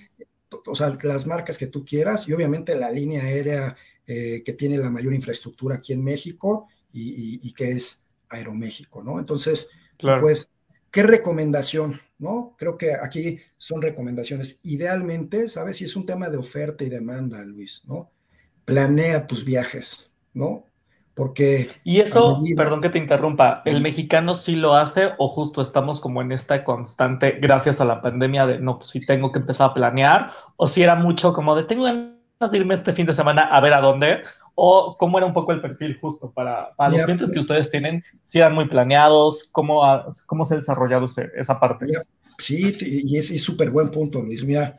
o 0.66 0.74
sea, 0.74 0.96
las 1.02 1.26
marcas 1.26 1.58
que 1.58 1.66
tú 1.66 1.84
quieras 1.84 2.28
y 2.28 2.32
obviamente 2.32 2.74
la 2.74 2.90
línea 2.90 3.22
aérea 3.22 3.76
eh, 4.06 4.42
que 4.44 4.52
tiene 4.52 4.76
la 4.78 4.90
mayor 4.90 5.14
infraestructura 5.14 5.76
aquí 5.76 5.92
en 5.92 6.04
México 6.04 6.68
y, 6.92 7.52
que 7.54 7.70
es 7.70 8.04
Aeroméxico, 8.28 9.02
¿no? 9.02 9.18
Entonces, 9.18 9.68
pues, 9.98 10.50
¿qué 10.90 11.02
recomendación? 11.02 12.00
¿No? 12.18 12.54
Creo 12.58 12.76
que 12.76 12.92
aquí 12.94 13.38
son 13.56 13.80
recomendaciones. 13.80 14.60
Idealmente, 14.64 15.48
¿sabes? 15.48 15.78
Si 15.78 15.84
es 15.84 15.96
un 15.96 16.06
tema 16.06 16.28
de 16.28 16.36
oferta 16.36 16.84
y 16.84 16.88
demanda, 16.88 17.44
Luis, 17.44 17.82
¿no? 17.86 18.10
Planea 18.64 19.26
tus 19.26 19.44
viajes, 19.44 20.10
¿no? 20.34 20.66
Porque... 21.14 21.70
Y 21.84 22.00
eso, 22.00 22.40
perdón 22.56 22.80
que 22.80 22.88
te 22.88 22.98
interrumpa, 22.98 23.62
¿el 23.66 23.82
mexicano 23.82 24.34
sí 24.34 24.56
lo 24.56 24.74
hace 24.74 25.10
o 25.18 25.28
justo 25.28 25.60
estamos 25.60 26.00
como 26.00 26.22
en 26.22 26.32
esta 26.32 26.64
constante, 26.64 27.38
gracias 27.40 27.80
a 27.80 27.84
la 27.84 28.00
pandemia, 28.00 28.46
de 28.46 28.58
no, 28.58 28.78
pues 28.78 28.90
sí 28.90 29.00
tengo 29.00 29.30
que 29.30 29.40
empezar 29.40 29.70
a 29.70 29.74
planear? 29.74 30.30
¿O 30.56 30.66
si 30.66 30.82
era 30.82 30.94
mucho 30.94 31.34
como 31.34 31.54
de 31.54 31.64
tengo 31.64 31.84
ganas 31.84 32.50
de 32.50 32.58
irme 32.58 32.74
este 32.74 32.94
fin 32.94 33.06
de 33.06 33.14
semana 33.14 33.42
a 33.42 33.60
ver 33.60 33.74
a 33.74 33.82
dónde? 33.82 34.22
¿O 34.54 34.96
cómo 34.98 35.18
era 35.18 35.26
un 35.26 35.34
poco 35.34 35.52
el 35.52 35.60
perfil 35.60 35.98
justo 36.00 36.30
para, 36.30 36.74
para 36.76 36.90
los 36.90 37.02
clientes 37.02 37.30
que 37.30 37.38
ustedes 37.38 37.70
tienen? 37.70 38.02
¿Si 38.20 38.38
eran 38.38 38.54
muy 38.54 38.66
planeados? 38.66 39.48
¿Cómo, 39.52 39.82
cómo 40.26 40.44
se 40.44 40.54
ha 40.54 40.58
desarrollado 40.58 41.06
esa 41.34 41.60
parte? 41.60 41.86
sí, 42.38 42.74
y 42.80 43.16
es 43.18 43.42
súper 43.42 43.70
buen 43.70 43.90
punto, 43.90 44.20
Luis. 44.22 44.44
Mira, 44.44 44.78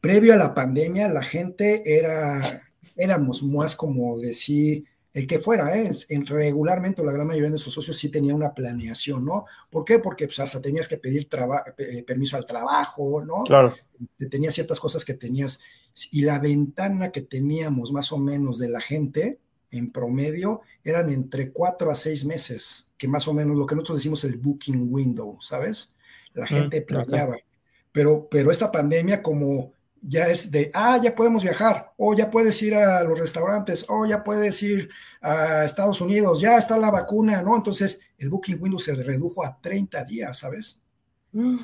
previo 0.00 0.34
a 0.34 0.36
la 0.36 0.54
pandemia, 0.54 1.08
la 1.08 1.22
gente 1.22 1.82
era, 1.84 2.62
éramos 2.96 3.42
más 3.42 3.76
como 3.76 4.18
decir 4.18 4.84
el 5.12 5.26
que 5.26 5.40
fuera, 5.40 5.76
¿eh? 5.76 5.90
En, 6.08 6.24
regularmente 6.24 7.04
la 7.04 7.12
gran 7.12 7.26
mayoría 7.26 7.46
de 7.46 7.50
nuestros 7.50 7.74
socios 7.74 7.96
sí 7.96 8.10
tenía 8.10 8.34
una 8.34 8.54
planeación, 8.54 9.24
¿no? 9.24 9.44
¿Por 9.68 9.84
qué? 9.84 9.98
Porque 9.98 10.26
pues, 10.26 10.38
hasta 10.38 10.60
tenías 10.60 10.86
que 10.86 10.98
pedir 10.98 11.28
eh, 11.78 12.04
permiso 12.04 12.36
al 12.36 12.46
trabajo, 12.46 13.22
¿no? 13.24 13.42
Claro. 13.44 13.74
Tenías 14.30 14.54
ciertas 14.54 14.78
cosas 14.78 15.04
que 15.04 15.14
tenías. 15.14 15.58
Y 16.12 16.22
la 16.22 16.38
ventana 16.38 17.10
que 17.10 17.22
teníamos 17.22 17.92
más 17.92 18.12
o 18.12 18.18
menos 18.18 18.58
de 18.58 18.68
la 18.68 18.80
gente, 18.80 19.40
en 19.72 19.90
promedio, 19.90 20.62
eran 20.84 21.10
entre 21.10 21.50
cuatro 21.50 21.90
a 21.90 21.96
seis 21.96 22.24
meses, 22.24 22.86
que 22.96 23.08
más 23.08 23.26
o 23.26 23.34
menos 23.34 23.56
lo 23.56 23.66
que 23.66 23.74
nosotros 23.74 23.98
decimos 23.98 24.22
el 24.24 24.36
booking 24.36 24.88
window, 24.92 25.38
¿sabes? 25.40 25.92
La 26.34 26.44
mm, 26.44 26.48
gente 26.48 26.82
planeaba. 26.82 27.36
Pero, 27.90 28.28
pero 28.30 28.52
esta 28.52 28.70
pandemia, 28.70 29.22
como 29.22 29.72
ya 30.02 30.28
es 30.28 30.50
de, 30.50 30.70
ah, 30.74 30.98
ya 31.02 31.14
podemos 31.14 31.42
viajar, 31.42 31.92
o 31.96 32.14
ya 32.14 32.30
puedes 32.30 32.60
ir 32.62 32.74
a 32.74 33.02
los 33.04 33.18
restaurantes, 33.18 33.84
o 33.88 34.06
ya 34.06 34.24
puedes 34.24 34.62
ir 34.62 34.88
a 35.20 35.64
Estados 35.64 36.00
Unidos, 36.00 36.40
ya 36.40 36.56
está 36.56 36.76
la 36.76 36.90
vacuna, 36.90 37.42
¿no? 37.42 37.56
Entonces 37.56 38.00
el 38.18 38.30
Booking 38.30 38.58
Window 38.60 38.78
se 38.78 38.94
redujo 38.94 39.44
a 39.44 39.58
30 39.60 40.04
días, 40.04 40.38
¿sabes? 40.38 40.80
Mm, 41.32 41.58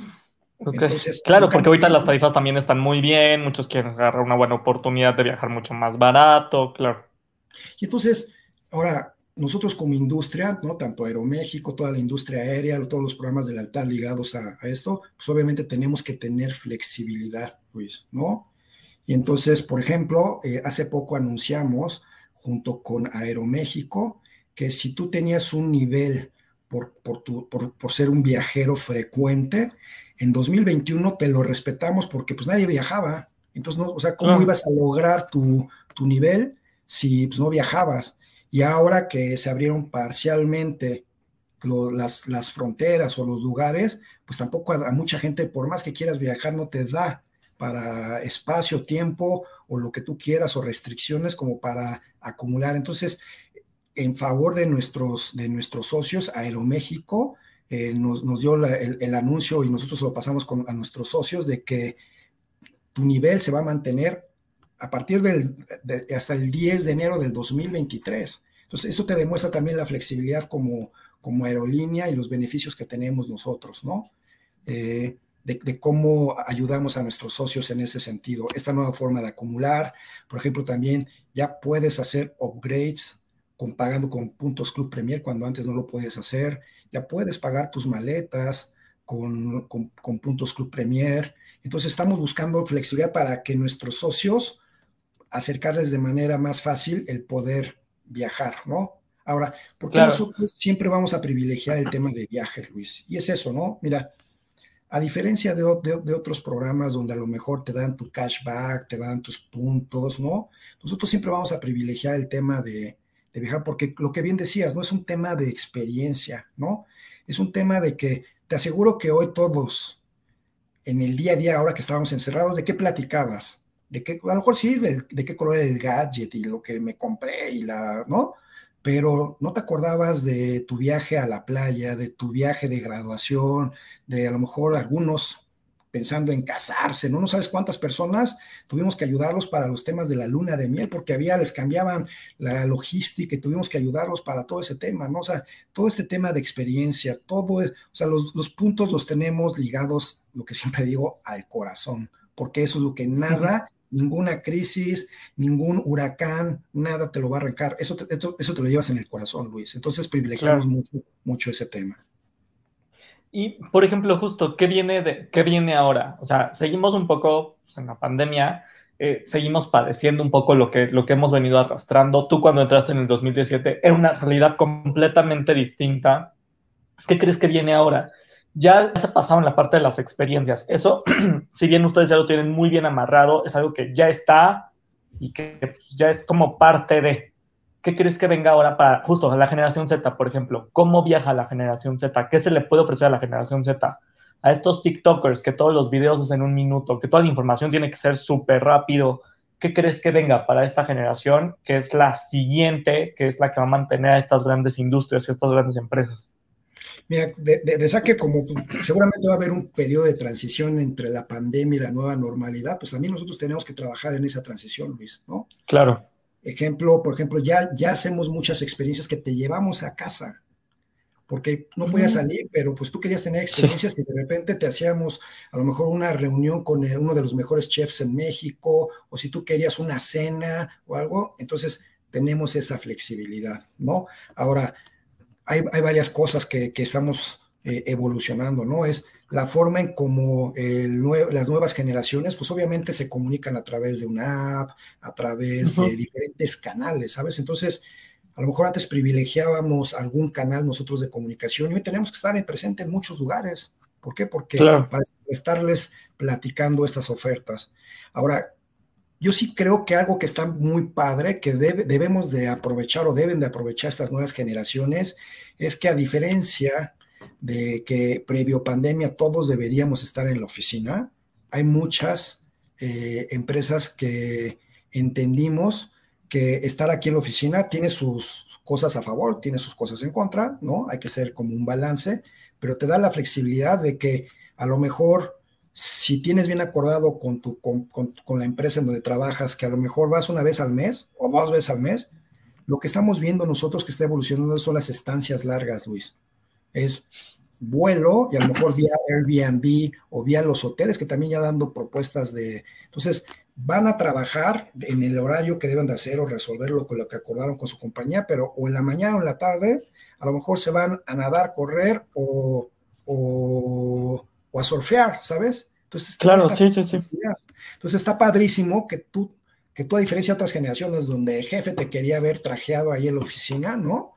claro, 1.24 1.48
porque 1.48 1.68
ahorita 1.68 1.88
las 1.88 2.04
tarifas 2.04 2.32
también 2.32 2.56
están 2.56 2.78
muy 2.78 3.00
bien, 3.00 3.42
muchos 3.42 3.66
quieren 3.66 3.92
agarrar 3.92 4.22
una 4.22 4.36
buena 4.36 4.54
oportunidad 4.54 5.14
de 5.14 5.24
viajar 5.24 5.48
mucho 5.50 5.74
más 5.74 5.98
barato, 5.98 6.72
claro. 6.72 7.04
Y 7.80 7.86
entonces, 7.86 8.34
ahora, 8.70 9.15
nosotros 9.36 9.74
como 9.74 9.92
industria, 9.92 10.58
¿no? 10.62 10.76
Tanto 10.76 11.04
Aeroméxico, 11.04 11.74
toda 11.74 11.92
la 11.92 11.98
industria 11.98 12.40
aérea, 12.40 12.82
todos 12.88 13.02
los 13.02 13.14
programas 13.14 13.46
de 13.46 13.52
lealtad 13.52 13.86
ligados 13.86 14.34
a, 14.34 14.56
esto, 14.62 15.02
pues 15.14 15.28
obviamente 15.28 15.64
tenemos 15.64 16.02
que 16.02 16.14
tener 16.14 16.54
flexibilidad, 16.54 17.58
Luis, 17.74 18.06
¿no? 18.10 18.50
Y 19.04 19.12
entonces, 19.12 19.62
por 19.62 19.78
ejemplo, 19.78 20.40
eh, 20.42 20.62
hace 20.64 20.86
poco 20.86 21.16
anunciamos, 21.16 22.02
junto 22.32 22.82
con 22.82 23.10
Aeroméxico, 23.12 24.22
que 24.54 24.70
si 24.70 24.94
tú 24.94 25.10
tenías 25.10 25.52
un 25.52 25.70
nivel 25.70 26.32
por, 26.66 26.94
por, 27.02 27.22
por, 27.48 27.92
ser 27.92 28.08
un 28.08 28.22
viajero 28.22 28.74
frecuente, 28.74 29.72
en 30.18 30.32
2021 30.32 31.16
te 31.16 31.28
lo 31.28 31.42
respetamos 31.42 32.06
porque 32.06 32.34
pues 32.34 32.46
nadie 32.46 32.66
viajaba. 32.66 33.28
Entonces, 33.54 33.84
no, 33.84 33.92
o 33.92 34.00
sea, 34.00 34.16
¿cómo 34.16 34.40
ibas 34.40 34.66
a 34.66 34.70
lograr 34.70 35.28
tu, 35.28 35.68
tu 35.94 36.06
nivel 36.06 36.58
si 36.86 37.26
pues, 37.26 37.38
no 37.38 37.50
viajabas? 37.50 38.16
Y 38.56 38.62
ahora 38.62 39.06
que 39.06 39.36
se 39.36 39.50
abrieron 39.50 39.90
parcialmente 39.90 41.04
las, 41.92 42.26
las, 42.26 42.50
fronteras 42.50 43.18
o 43.18 43.26
los 43.26 43.42
lugares, 43.42 44.00
pues 44.24 44.38
tampoco 44.38 44.72
a, 44.72 44.90
mucha 44.92 45.18
gente, 45.18 45.44
por 45.44 45.68
más 45.68 45.82
que 45.82 45.92
quieras 45.92 46.18
viajar, 46.18 46.54
no 46.54 46.66
te 46.68 46.86
da 46.86 47.22
para 47.58 48.22
espacio, 48.22 48.82
tiempo 48.82 49.44
o 49.68 49.78
lo 49.78 49.92
que 49.92 50.00
tú 50.00 50.16
quieras 50.16 50.56
o 50.56 50.62
restricciones 50.62 51.36
como 51.36 51.60
para 51.60 52.00
acumular. 52.18 52.76
Entonces, 52.76 53.18
en 53.94 54.16
favor 54.16 54.54
de 54.54 54.64
nuestros, 54.64 55.36
de 55.36 55.50
nuestros 55.50 55.88
socios, 55.88 56.32
Aeroméxico 56.34 57.36
eh, 57.68 57.92
nos, 57.92 58.24
nos, 58.24 58.40
dio 58.40 58.54
el, 58.54 59.14
anuncio 59.14 59.64
y 59.64 59.68
nosotros 59.68 60.00
lo 60.00 60.14
pasamos 60.14 60.46
con, 60.46 60.64
a 60.66 60.72
nuestros 60.72 61.10
socios 61.10 61.46
de 61.46 61.62
que 61.62 61.98
tu 62.94 63.04
nivel 63.04 63.38
se 63.42 63.50
va 63.50 63.58
a 63.58 63.64
mantener 63.64 64.26
a 64.78 64.88
partir 64.88 65.20
del, 65.20 65.56
hasta 66.16 66.32
el 66.32 66.50
10 66.50 66.84
de 66.86 66.92
enero 66.92 67.18
del 67.18 67.34
2023. 67.34 68.45
Entonces, 68.66 68.90
eso 68.90 69.06
te 69.06 69.14
demuestra 69.14 69.50
también 69.50 69.76
la 69.76 69.86
flexibilidad 69.86 70.44
como, 70.48 70.92
como 71.20 71.44
aerolínea 71.44 72.10
y 72.10 72.16
los 72.16 72.28
beneficios 72.28 72.74
que 72.74 72.84
tenemos 72.84 73.28
nosotros, 73.28 73.84
¿no? 73.84 74.10
Eh, 74.66 75.18
de, 75.44 75.78
cómo 75.78 76.34
ayudamos 76.48 76.96
a 76.96 77.04
nuestros 77.04 77.34
socios 77.34 77.70
en 77.70 77.80
ese 77.80 78.00
sentido. 78.00 78.48
Esta 78.52 78.72
nueva 78.72 78.92
forma 78.92 79.22
de 79.22 79.28
acumular, 79.28 79.94
por 80.28 80.40
ejemplo, 80.40 80.64
también 80.64 81.08
ya 81.34 81.60
puedes 81.60 82.00
hacer 82.00 82.34
upgrades 82.40 83.20
con, 83.56 83.74
pagando 83.76 84.10
con 84.10 84.30
puntos 84.30 84.72
Club 84.72 84.90
Premier 84.90 85.22
cuando 85.22 85.46
antes 85.46 85.64
no 85.64 85.72
lo 85.72 85.86
podías 85.86 86.18
hacer. 86.18 86.60
Ya 86.90 87.06
puedes 87.06 87.38
pagar 87.38 87.70
tus 87.70 87.86
maletas 87.86 88.74
con, 89.04 89.68
con, 89.68 89.90
con 90.02 90.18
puntos 90.18 90.52
Club 90.52 90.68
Premier. 90.68 91.32
Entonces, 91.62 91.92
estamos 91.92 92.18
buscando 92.18 92.66
flexibilidad 92.66 93.12
para 93.12 93.44
que 93.44 93.54
nuestros 93.54 94.00
socios 94.00 94.58
acercarles 95.30 95.92
de 95.92 95.98
manera 95.98 96.38
más 96.38 96.60
fácil 96.60 97.04
el 97.06 97.22
poder 97.22 97.78
viajar, 98.06 98.56
¿no? 98.66 99.00
Ahora, 99.24 99.52
¿por 99.76 99.90
qué 99.90 99.98
nosotros 99.98 100.54
siempre 100.56 100.88
vamos 100.88 101.12
a 101.12 101.20
privilegiar 101.20 101.78
el 101.78 101.90
tema 101.90 102.10
de 102.10 102.26
viajes, 102.30 102.70
Luis? 102.70 103.04
Y 103.08 103.16
es 103.16 103.28
eso, 103.28 103.52
¿no? 103.52 103.78
Mira, 103.82 104.12
a 104.88 105.00
diferencia 105.00 105.54
de, 105.54 105.64
otros 105.64 106.40
programas 106.40 106.92
donde 106.92 107.12
a 107.12 107.16
lo 107.16 107.26
mejor 107.26 107.64
te 107.64 107.72
dan 107.72 107.96
tu 107.96 108.10
cashback, 108.10 108.88
te 108.88 108.98
dan 108.98 109.20
tus 109.20 109.38
puntos, 109.38 110.20
¿no? 110.20 110.50
Nosotros 110.82 111.10
siempre 111.10 111.30
vamos 111.30 111.50
a 111.50 111.58
privilegiar 111.58 112.14
el 112.14 112.28
tema 112.28 112.62
de, 112.62 112.96
de 113.32 113.40
viajar 113.40 113.64
porque 113.64 113.94
lo 113.98 114.12
que 114.12 114.22
bien 114.22 114.36
decías, 114.36 114.76
no 114.76 114.80
es 114.80 114.92
un 114.92 115.04
tema 115.04 115.34
de 115.34 115.48
experiencia, 115.48 116.48
¿no? 116.56 116.86
Es 117.26 117.40
un 117.40 117.50
tema 117.50 117.80
de 117.80 117.96
que 117.96 118.24
te 118.46 118.54
aseguro 118.54 118.96
que 118.96 119.10
hoy 119.10 119.32
todos 119.34 120.00
en 120.84 121.02
el 121.02 121.16
día 121.16 121.32
a 121.32 121.36
día, 121.36 121.58
ahora 121.58 121.74
que 121.74 121.80
estábamos 121.80 122.12
encerrados, 122.12 122.54
¿de 122.54 122.64
qué 122.64 122.72
platicabas? 122.72 123.60
De 123.88 124.02
qué, 124.02 124.20
a 124.22 124.28
lo 124.28 124.36
mejor 124.36 124.56
sí, 124.56 124.76
de, 124.78 125.02
de 125.10 125.24
qué 125.24 125.36
color 125.36 125.56
era 125.56 125.66
el 125.66 125.78
gadget 125.78 126.34
y 126.34 126.44
lo 126.44 126.60
que 126.60 126.80
me 126.80 126.96
compré 126.96 127.50
y 127.50 127.62
la, 127.62 128.04
¿no? 128.08 128.34
Pero 128.82 129.36
no 129.40 129.52
te 129.52 129.60
acordabas 129.60 130.24
de 130.24 130.60
tu 130.60 130.76
viaje 130.76 131.18
a 131.18 131.26
la 131.26 131.44
playa, 131.44 131.96
de 131.96 132.10
tu 132.10 132.30
viaje 132.30 132.68
de 132.68 132.80
graduación, 132.80 133.72
de 134.06 134.28
a 134.28 134.30
lo 134.30 134.38
mejor 134.38 134.76
algunos 134.76 135.46
pensando 135.96 136.30
en 136.30 136.42
casarse, 136.42 137.08
¿no? 137.08 137.20
No 137.20 137.26
sabes 137.26 137.48
cuántas 137.48 137.78
personas 137.78 138.36
tuvimos 138.66 138.96
que 138.96 139.06
ayudarlos 139.06 139.46
para 139.46 139.66
los 139.66 139.82
temas 139.82 140.10
de 140.10 140.16
la 140.16 140.26
luna 140.26 140.54
de 140.54 140.68
miel, 140.68 140.90
porque 140.90 141.14
había, 141.14 141.38
les 141.38 141.52
cambiaban 141.52 142.06
la 142.36 142.66
logística 142.66 143.34
y 143.34 143.38
tuvimos 143.38 143.70
que 143.70 143.78
ayudarlos 143.78 144.20
para 144.20 144.44
todo 144.44 144.60
ese 144.60 144.74
tema, 144.74 145.08
¿no? 145.08 145.20
O 145.20 145.24
sea, 145.24 145.42
todo 145.72 145.88
este 145.88 146.04
tema 146.04 146.32
de 146.32 146.40
experiencia, 146.40 147.18
todo, 147.24 147.54
o 147.54 147.72
sea, 147.92 148.06
los, 148.06 148.34
los 148.34 148.50
puntos 148.50 148.92
los 148.92 149.06
tenemos 149.06 149.58
ligados, 149.58 150.20
lo 150.34 150.44
que 150.44 150.54
siempre 150.54 150.84
digo, 150.84 151.22
al 151.24 151.48
corazón, 151.48 152.10
porque 152.34 152.62
eso 152.62 152.76
es 152.76 152.84
lo 152.84 152.94
que 152.94 153.06
nada, 153.06 153.70
ninguna 153.90 154.42
crisis, 154.42 155.08
ningún 155.36 155.82
huracán, 155.84 156.64
nada 156.72 157.10
te 157.10 157.20
lo 157.20 157.30
va 157.30 157.38
a 157.38 157.40
arrancar. 157.40 157.76
Eso 157.78 157.96
te, 157.96 158.14
eso, 158.14 158.36
eso 158.38 158.54
te 158.54 158.62
lo 158.62 158.68
llevas 158.68 158.90
en 158.90 158.98
el 158.98 159.08
corazón, 159.08 159.48
Luis. 159.50 159.74
Entonces 159.74 160.08
privilegiamos 160.08 160.66
mucho, 160.66 160.98
mucho 161.24 161.50
ese 161.50 161.66
tema. 161.66 162.04
Y, 163.32 163.58
por 163.70 163.84
ejemplo, 163.84 164.16
justo, 164.18 164.56
¿qué 164.56 164.66
viene, 164.66 165.02
de, 165.02 165.28
qué 165.30 165.42
viene 165.42 165.74
ahora? 165.74 166.16
O 166.20 166.24
sea, 166.24 166.52
seguimos 166.54 166.94
un 166.94 167.06
poco 167.06 167.58
pues, 167.62 167.76
en 167.76 167.86
la 167.86 167.98
pandemia, 167.98 168.64
eh, 168.98 169.20
seguimos 169.24 169.66
padeciendo 169.66 170.22
un 170.22 170.30
poco 170.30 170.54
lo 170.54 170.70
que, 170.70 170.86
lo 170.86 171.04
que 171.04 171.12
hemos 171.12 171.32
venido 171.32 171.58
arrastrando. 171.58 172.28
Tú 172.28 172.40
cuando 172.40 172.62
entraste 172.62 172.92
en 172.92 172.98
el 172.98 173.06
2017 173.06 173.80
era 173.82 173.94
una 173.94 174.14
realidad 174.14 174.56
completamente 174.56 175.52
distinta. 175.52 176.34
¿Qué 177.06 177.18
crees 177.18 177.36
que 177.36 177.46
viene 177.46 177.74
ahora? 177.74 178.10
Ya 178.58 178.90
se 178.94 179.34
en 179.34 179.44
la 179.44 179.54
parte 179.54 179.76
de 179.76 179.82
las 179.82 179.98
experiencias. 179.98 180.64
Eso, 180.70 181.04
si 181.52 181.68
bien 181.68 181.84
ustedes 181.84 182.08
ya 182.08 182.16
lo 182.16 182.24
tienen 182.24 182.50
muy 182.50 182.70
bien 182.70 182.86
amarrado, 182.86 183.44
es 183.44 183.54
algo 183.54 183.74
que 183.74 183.94
ya 183.94 184.08
está 184.08 184.72
y 185.20 185.34
que 185.34 185.58
pues, 185.60 185.90
ya 185.90 186.08
es 186.08 186.24
como 186.24 186.56
parte 186.56 187.02
de. 187.02 187.34
¿Qué 187.82 187.94
crees 187.94 188.18
que 188.18 188.26
venga 188.26 188.52
ahora 188.52 188.78
para 188.78 189.02
justo 189.02 189.34
la 189.36 189.46
generación 189.46 189.86
Z, 189.86 190.16
por 190.16 190.26
ejemplo? 190.26 190.70
¿Cómo 190.72 191.04
viaja 191.04 191.34
la 191.34 191.44
generación 191.44 191.98
Z? 191.98 192.30
¿Qué 192.30 192.38
se 192.38 192.50
le 192.50 192.62
puede 192.62 192.82
ofrecer 192.82 193.08
a 193.08 193.10
la 193.10 193.18
generación 193.18 193.62
Z? 193.62 194.00
A 194.40 194.50
estos 194.50 194.82
TikTokers 194.82 195.42
que 195.42 195.52
todos 195.52 195.74
los 195.74 195.90
videos 195.90 196.22
es 196.22 196.30
en 196.30 196.40
un 196.40 196.54
minuto, 196.54 196.98
que 196.98 197.08
toda 197.08 197.22
la 197.22 197.28
información 197.28 197.70
tiene 197.70 197.90
que 197.90 197.96
ser 197.98 198.16
súper 198.16 198.64
rápido. 198.64 199.20
¿Qué 199.58 199.74
crees 199.74 200.00
que 200.00 200.12
venga 200.12 200.46
para 200.46 200.64
esta 200.64 200.86
generación, 200.86 201.56
que 201.62 201.76
es 201.76 201.92
la 201.92 202.14
siguiente, 202.14 203.12
que 203.14 203.26
es 203.26 203.38
la 203.38 203.52
que 203.52 203.60
va 203.60 203.66
a 203.66 203.70
mantener 203.70 204.12
a 204.12 204.16
estas 204.16 204.44
grandes 204.44 204.78
industrias 204.78 205.28
y 205.28 205.32
estas 205.32 205.50
grandes 205.50 205.76
empresas? 205.76 206.32
Mira, 207.08 207.26
de, 207.36 207.62
de, 207.64 207.78
de, 207.78 207.88
saque 207.88 208.16
como 208.16 208.44
seguramente 208.82 209.28
va 209.28 209.34
a 209.34 209.36
haber 209.36 209.50
un 209.50 209.68
periodo 209.68 210.04
de 210.04 210.14
transición 210.14 210.80
entre 210.80 211.08
la 211.10 211.26
pandemia 211.26 211.76
y 211.76 211.82
la 211.82 211.90
nueva 211.90 212.16
normalidad, 212.16 212.78
pues 212.78 212.92
también 212.92 213.12
nosotros 213.12 213.38
tenemos 213.38 213.64
que 213.64 213.74
trabajar 213.74 214.14
en 214.14 214.24
esa 214.24 214.42
transición, 214.42 214.96
Luis, 214.98 215.22
¿no? 215.26 215.48
Claro. 215.66 216.04
Ejemplo, 216.42 217.02
por 217.02 217.14
ejemplo, 217.14 217.38
ya, 217.38 217.70
ya 217.74 217.92
hacemos 217.92 218.28
muchas 218.28 218.62
experiencias 218.62 219.08
que 219.08 219.16
te 219.16 219.34
llevamos 219.34 219.82
a 219.82 219.94
casa, 219.94 220.42
porque 221.26 221.68
no 221.76 221.86
podías 221.86 222.12
salir, 222.12 222.48
pero 222.52 222.74
pues 222.74 222.90
tú 222.90 223.00
querías 223.00 223.22
tener 223.22 223.42
experiencias 223.42 223.94
sí. 223.94 224.02
y 224.02 224.04
de 224.04 224.20
repente 224.20 224.54
te 224.54 224.66
hacíamos 224.66 225.20
a 225.50 225.58
lo 225.58 225.64
mejor 225.64 225.88
una 225.88 226.12
reunión 226.12 226.62
con 226.62 226.84
uno 226.84 227.14
de 227.14 227.22
los 227.22 227.34
mejores 227.34 227.68
chefs 227.68 228.00
en 228.00 228.14
México, 228.14 228.90
o 229.08 229.16
si 229.16 229.28
tú 229.28 229.44
querías 229.44 229.78
una 229.78 229.98
cena 229.98 230.82
o 230.86 230.94
algo, 230.94 231.34
entonces 231.38 231.80
tenemos 232.10 232.54
esa 232.54 232.78
flexibilidad, 232.78 233.68
¿no? 233.78 234.06
Ahora, 234.36 234.74
hay, 235.46 235.62
hay 235.72 235.80
varias 235.80 236.10
cosas 236.10 236.44
que, 236.44 236.72
que 236.72 236.82
estamos 236.82 237.40
eh, 237.64 237.84
evolucionando, 237.86 238.64
¿no? 238.64 238.84
Es 238.84 239.04
la 239.30 239.46
forma 239.46 239.80
en 239.80 239.92
cómo 239.94 240.52
nue 240.56 241.32
las 241.32 241.48
nuevas 241.48 241.74
generaciones, 241.74 242.36
pues 242.36 242.50
obviamente 242.50 242.92
se 242.92 243.08
comunican 243.08 243.56
a 243.56 243.64
través 243.64 243.98
de 243.98 244.06
una 244.06 244.60
app, 244.60 244.70
a 245.00 245.14
través 245.14 245.76
uh 245.76 245.82
-huh. 245.82 245.90
de 245.90 245.96
diferentes 245.96 246.56
canales, 246.56 247.12
¿sabes? 247.12 247.38
Entonces, 247.38 247.82
a 248.36 248.42
lo 248.42 248.48
mejor 248.48 248.66
antes 248.66 248.86
privilegiábamos 248.86 249.94
algún 249.94 250.30
canal 250.30 250.66
nosotros 250.66 251.00
de 251.00 251.10
comunicación 251.10 251.72
y 251.72 251.74
hoy 251.74 251.80
tenemos 251.80 252.12
que 252.12 252.16
estar 252.16 252.36
en 252.36 252.44
presente 252.44 252.82
en 252.82 252.90
muchos 252.90 253.18
lugares. 253.18 253.72
¿Por 254.00 254.14
qué? 254.14 254.26
Porque 254.26 254.58
claro. 254.58 254.88
para 254.88 255.02
estarles 255.26 255.92
platicando 256.16 256.84
estas 256.84 257.10
ofertas. 257.10 257.72
Ahora, 258.12 258.54
yo 259.18 259.32
sí 259.32 259.54
creo 259.54 259.84
que 259.84 259.94
algo 259.94 260.18
que 260.18 260.26
está 260.26 260.46
muy 260.46 260.88
padre, 260.88 261.40
que 261.40 261.54
debe, 261.54 261.84
debemos 261.84 262.30
de 262.30 262.48
aprovechar 262.48 263.06
o 263.06 263.14
deben 263.14 263.40
de 263.40 263.46
aprovechar 263.46 263.90
estas 263.90 264.12
nuevas 264.12 264.32
generaciones, 264.32 265.16
es 265.58 265.76
que 265.76 265.88
a 265.88 265.94
diferencia 265.94 266.94
de 267.40 267.84
que 267.84 268.24
previo 268.26 268.64
pandemia 268.64 269.16
todos 269.16 269.48
deberíamos 269.48 270.02
estar 270.02 270.28
en 270.28 270.40
la 270.40 270.46
oficina. 270.46 271.12
Hay 271.50 271.64
muchas 271.64 272.44
eh, 272.78 273.28
empresas 273.30 273.88
que 273.88 274.58
entendimos 274.90 275.92
que 276.28 276.56
estar 276.56 276.90
aquí 276.90 277.08
en 277.08 277.14
la 277.14 277.20
oficina 277.20 277.68
tiene 277.68 277.88
sus 277.88 278.60
cosas 278.64 278.96
a 278.96 279.02
favor, 279.02 279.40
tiene 279.40 279.58
sus 279.58 279.74
cosas 279.74 280.02
en 280.02 280.10
contra, 280.10 280.58
¿no? 280.60 280.86
Hay 280.90 280.98
que 280.98 281.08
ser 281.08 281.32
como 281.32 281.54
un 281.54 281.64
balance, 281.64 282.22
pero 282.58 282.76
te 282.76 282.86
da 282.86 282.98
la 282.98 283.10
flexibilidad 283.10 283.78
de 283.78 283.96
que 283.96 284.28
a 284.56 284.66
lo 284.66 284.76
mejor 284.76 285.40
si 285.78 286.22
tienes 286.22 286.46
bien 286.46 286.62
acordado 286.62 287.18
con, 287.18 287.42
tu, 287.42 287.60
con, 287.60 287.84
con, 287.84 288.38
la 288.38 288.46
empresa 288.46 288.80
en 288.80 288.86
donde 288.86 289.02
trabajas, 289.02 289.54
que 289.56 289.66
a 289.66 289.68
lo 289.68 289.76
mejor 289.76 290.08
vas 290.08 290.30
una 290.30 290.42
vez 290.42 290.58
al 290.58 290.70
mes 290.70 291.10
o 291.18 291.30
dos 291.30 291.50
veces 291.50 291.68
al 291.68 291.80
mes, 291.80 292.08
lo 292.64 292.78
que 292.78 292.86
estamos 292.86 293.20
viendo 293.20 293.44
nosotros 293.44 293.84
que 293.84 293.92
está 293.92 294.04
evolucionando 294.04 294.56
son 294.58 294.76
las 294.76 294.88
estancias 294.88 295.44
largas, 295.44 295.86
Luis. 295.86 296.16
Es 296.72 297.06
vuelo 297.60 298.30
y 298.32 298.36
a 298.36 298.40
lo 298.40 298.54
mejor 298.54 298.74
vía 298.74 298.88
Airbnb 299.10 299.92
o 300.08 300.24
vía 300.24 300.40
los 300.40 300.64
hoteles 300.64 300.96
que 300.96 301.04
también 301.04 301.32
ya 301.32 301.40
dando 301.40 301.74
propuestas 301.74 302.32
de... 302.32 302.64
Entonces, 302.86 303.26
van 303.54 303.86
a 303.86 303.98
trabajar 303.98 304.72
en 304.80 305.02
el 305.02 305.18
horario 305.18 305.58
que 305.58 305.68
deben 305.68 305.86
de 305.86 305.92
hacer 305.92 306.18
o 306.20 306.26
resolverlo 306.26 306.86
con 306.86 306.96
lo 306.96 307.06
que 307.06 307.16
acordaron 307.16 307.58
con 307.58 307.68
su 307.68 307.78
compañía, 307.78 308.26
pero 308.26 308.54
o 308.56 308.66
en 308.66 308.72
la 308.72 308.80
mañana 308.80 309.16
o 309.16 309.18
en 309.18 309.26
la 309.26 309.36
tarde, 309.36 309.82
a 310.20 310.24
lo 310.24 310.32
mejor 310.32 310.58
se 310.58 310.70
van 310.70 311.02
a 311.04 311.14
nadar, 311.14 311.52
correr 311.54 312.06
o, 312.14 312.70
o 314.56 314.60
a 314.60 314.64
surfear, 314.64 315.20
¿sabes? 315.22 315.70
Entonces, 315.84 316.16
claro, 316.16 316.48
sí, 316.48 316.70
sí, 316.70 316.82
sí. 316.82 316.98
Entonces 317.74 318.00
está 318.00 318.16
padrísimo 318.16 318.88
que 318.88 318.96
tú, 318.96 319.30
que 319.74 319.84
tú 319.84 319.98
a 319.98 320.00
diferencia 320.00 320.32
de 320.32 320.36
otras 320.36 320.52
generaciones 320.52 321.06
donde 321.06 321.38
el 321.38 321.44
jefe 321.44 321.72
te 321.72 321.90
quería 321.90 322.20
ver 322.20 322.38
trajeado 322.38 322.90
ahí 322.90 323.06
en 323.06 323.16
la 323.16 323.20
oficina, 323.20 323.76
¿no? 323.76 324.14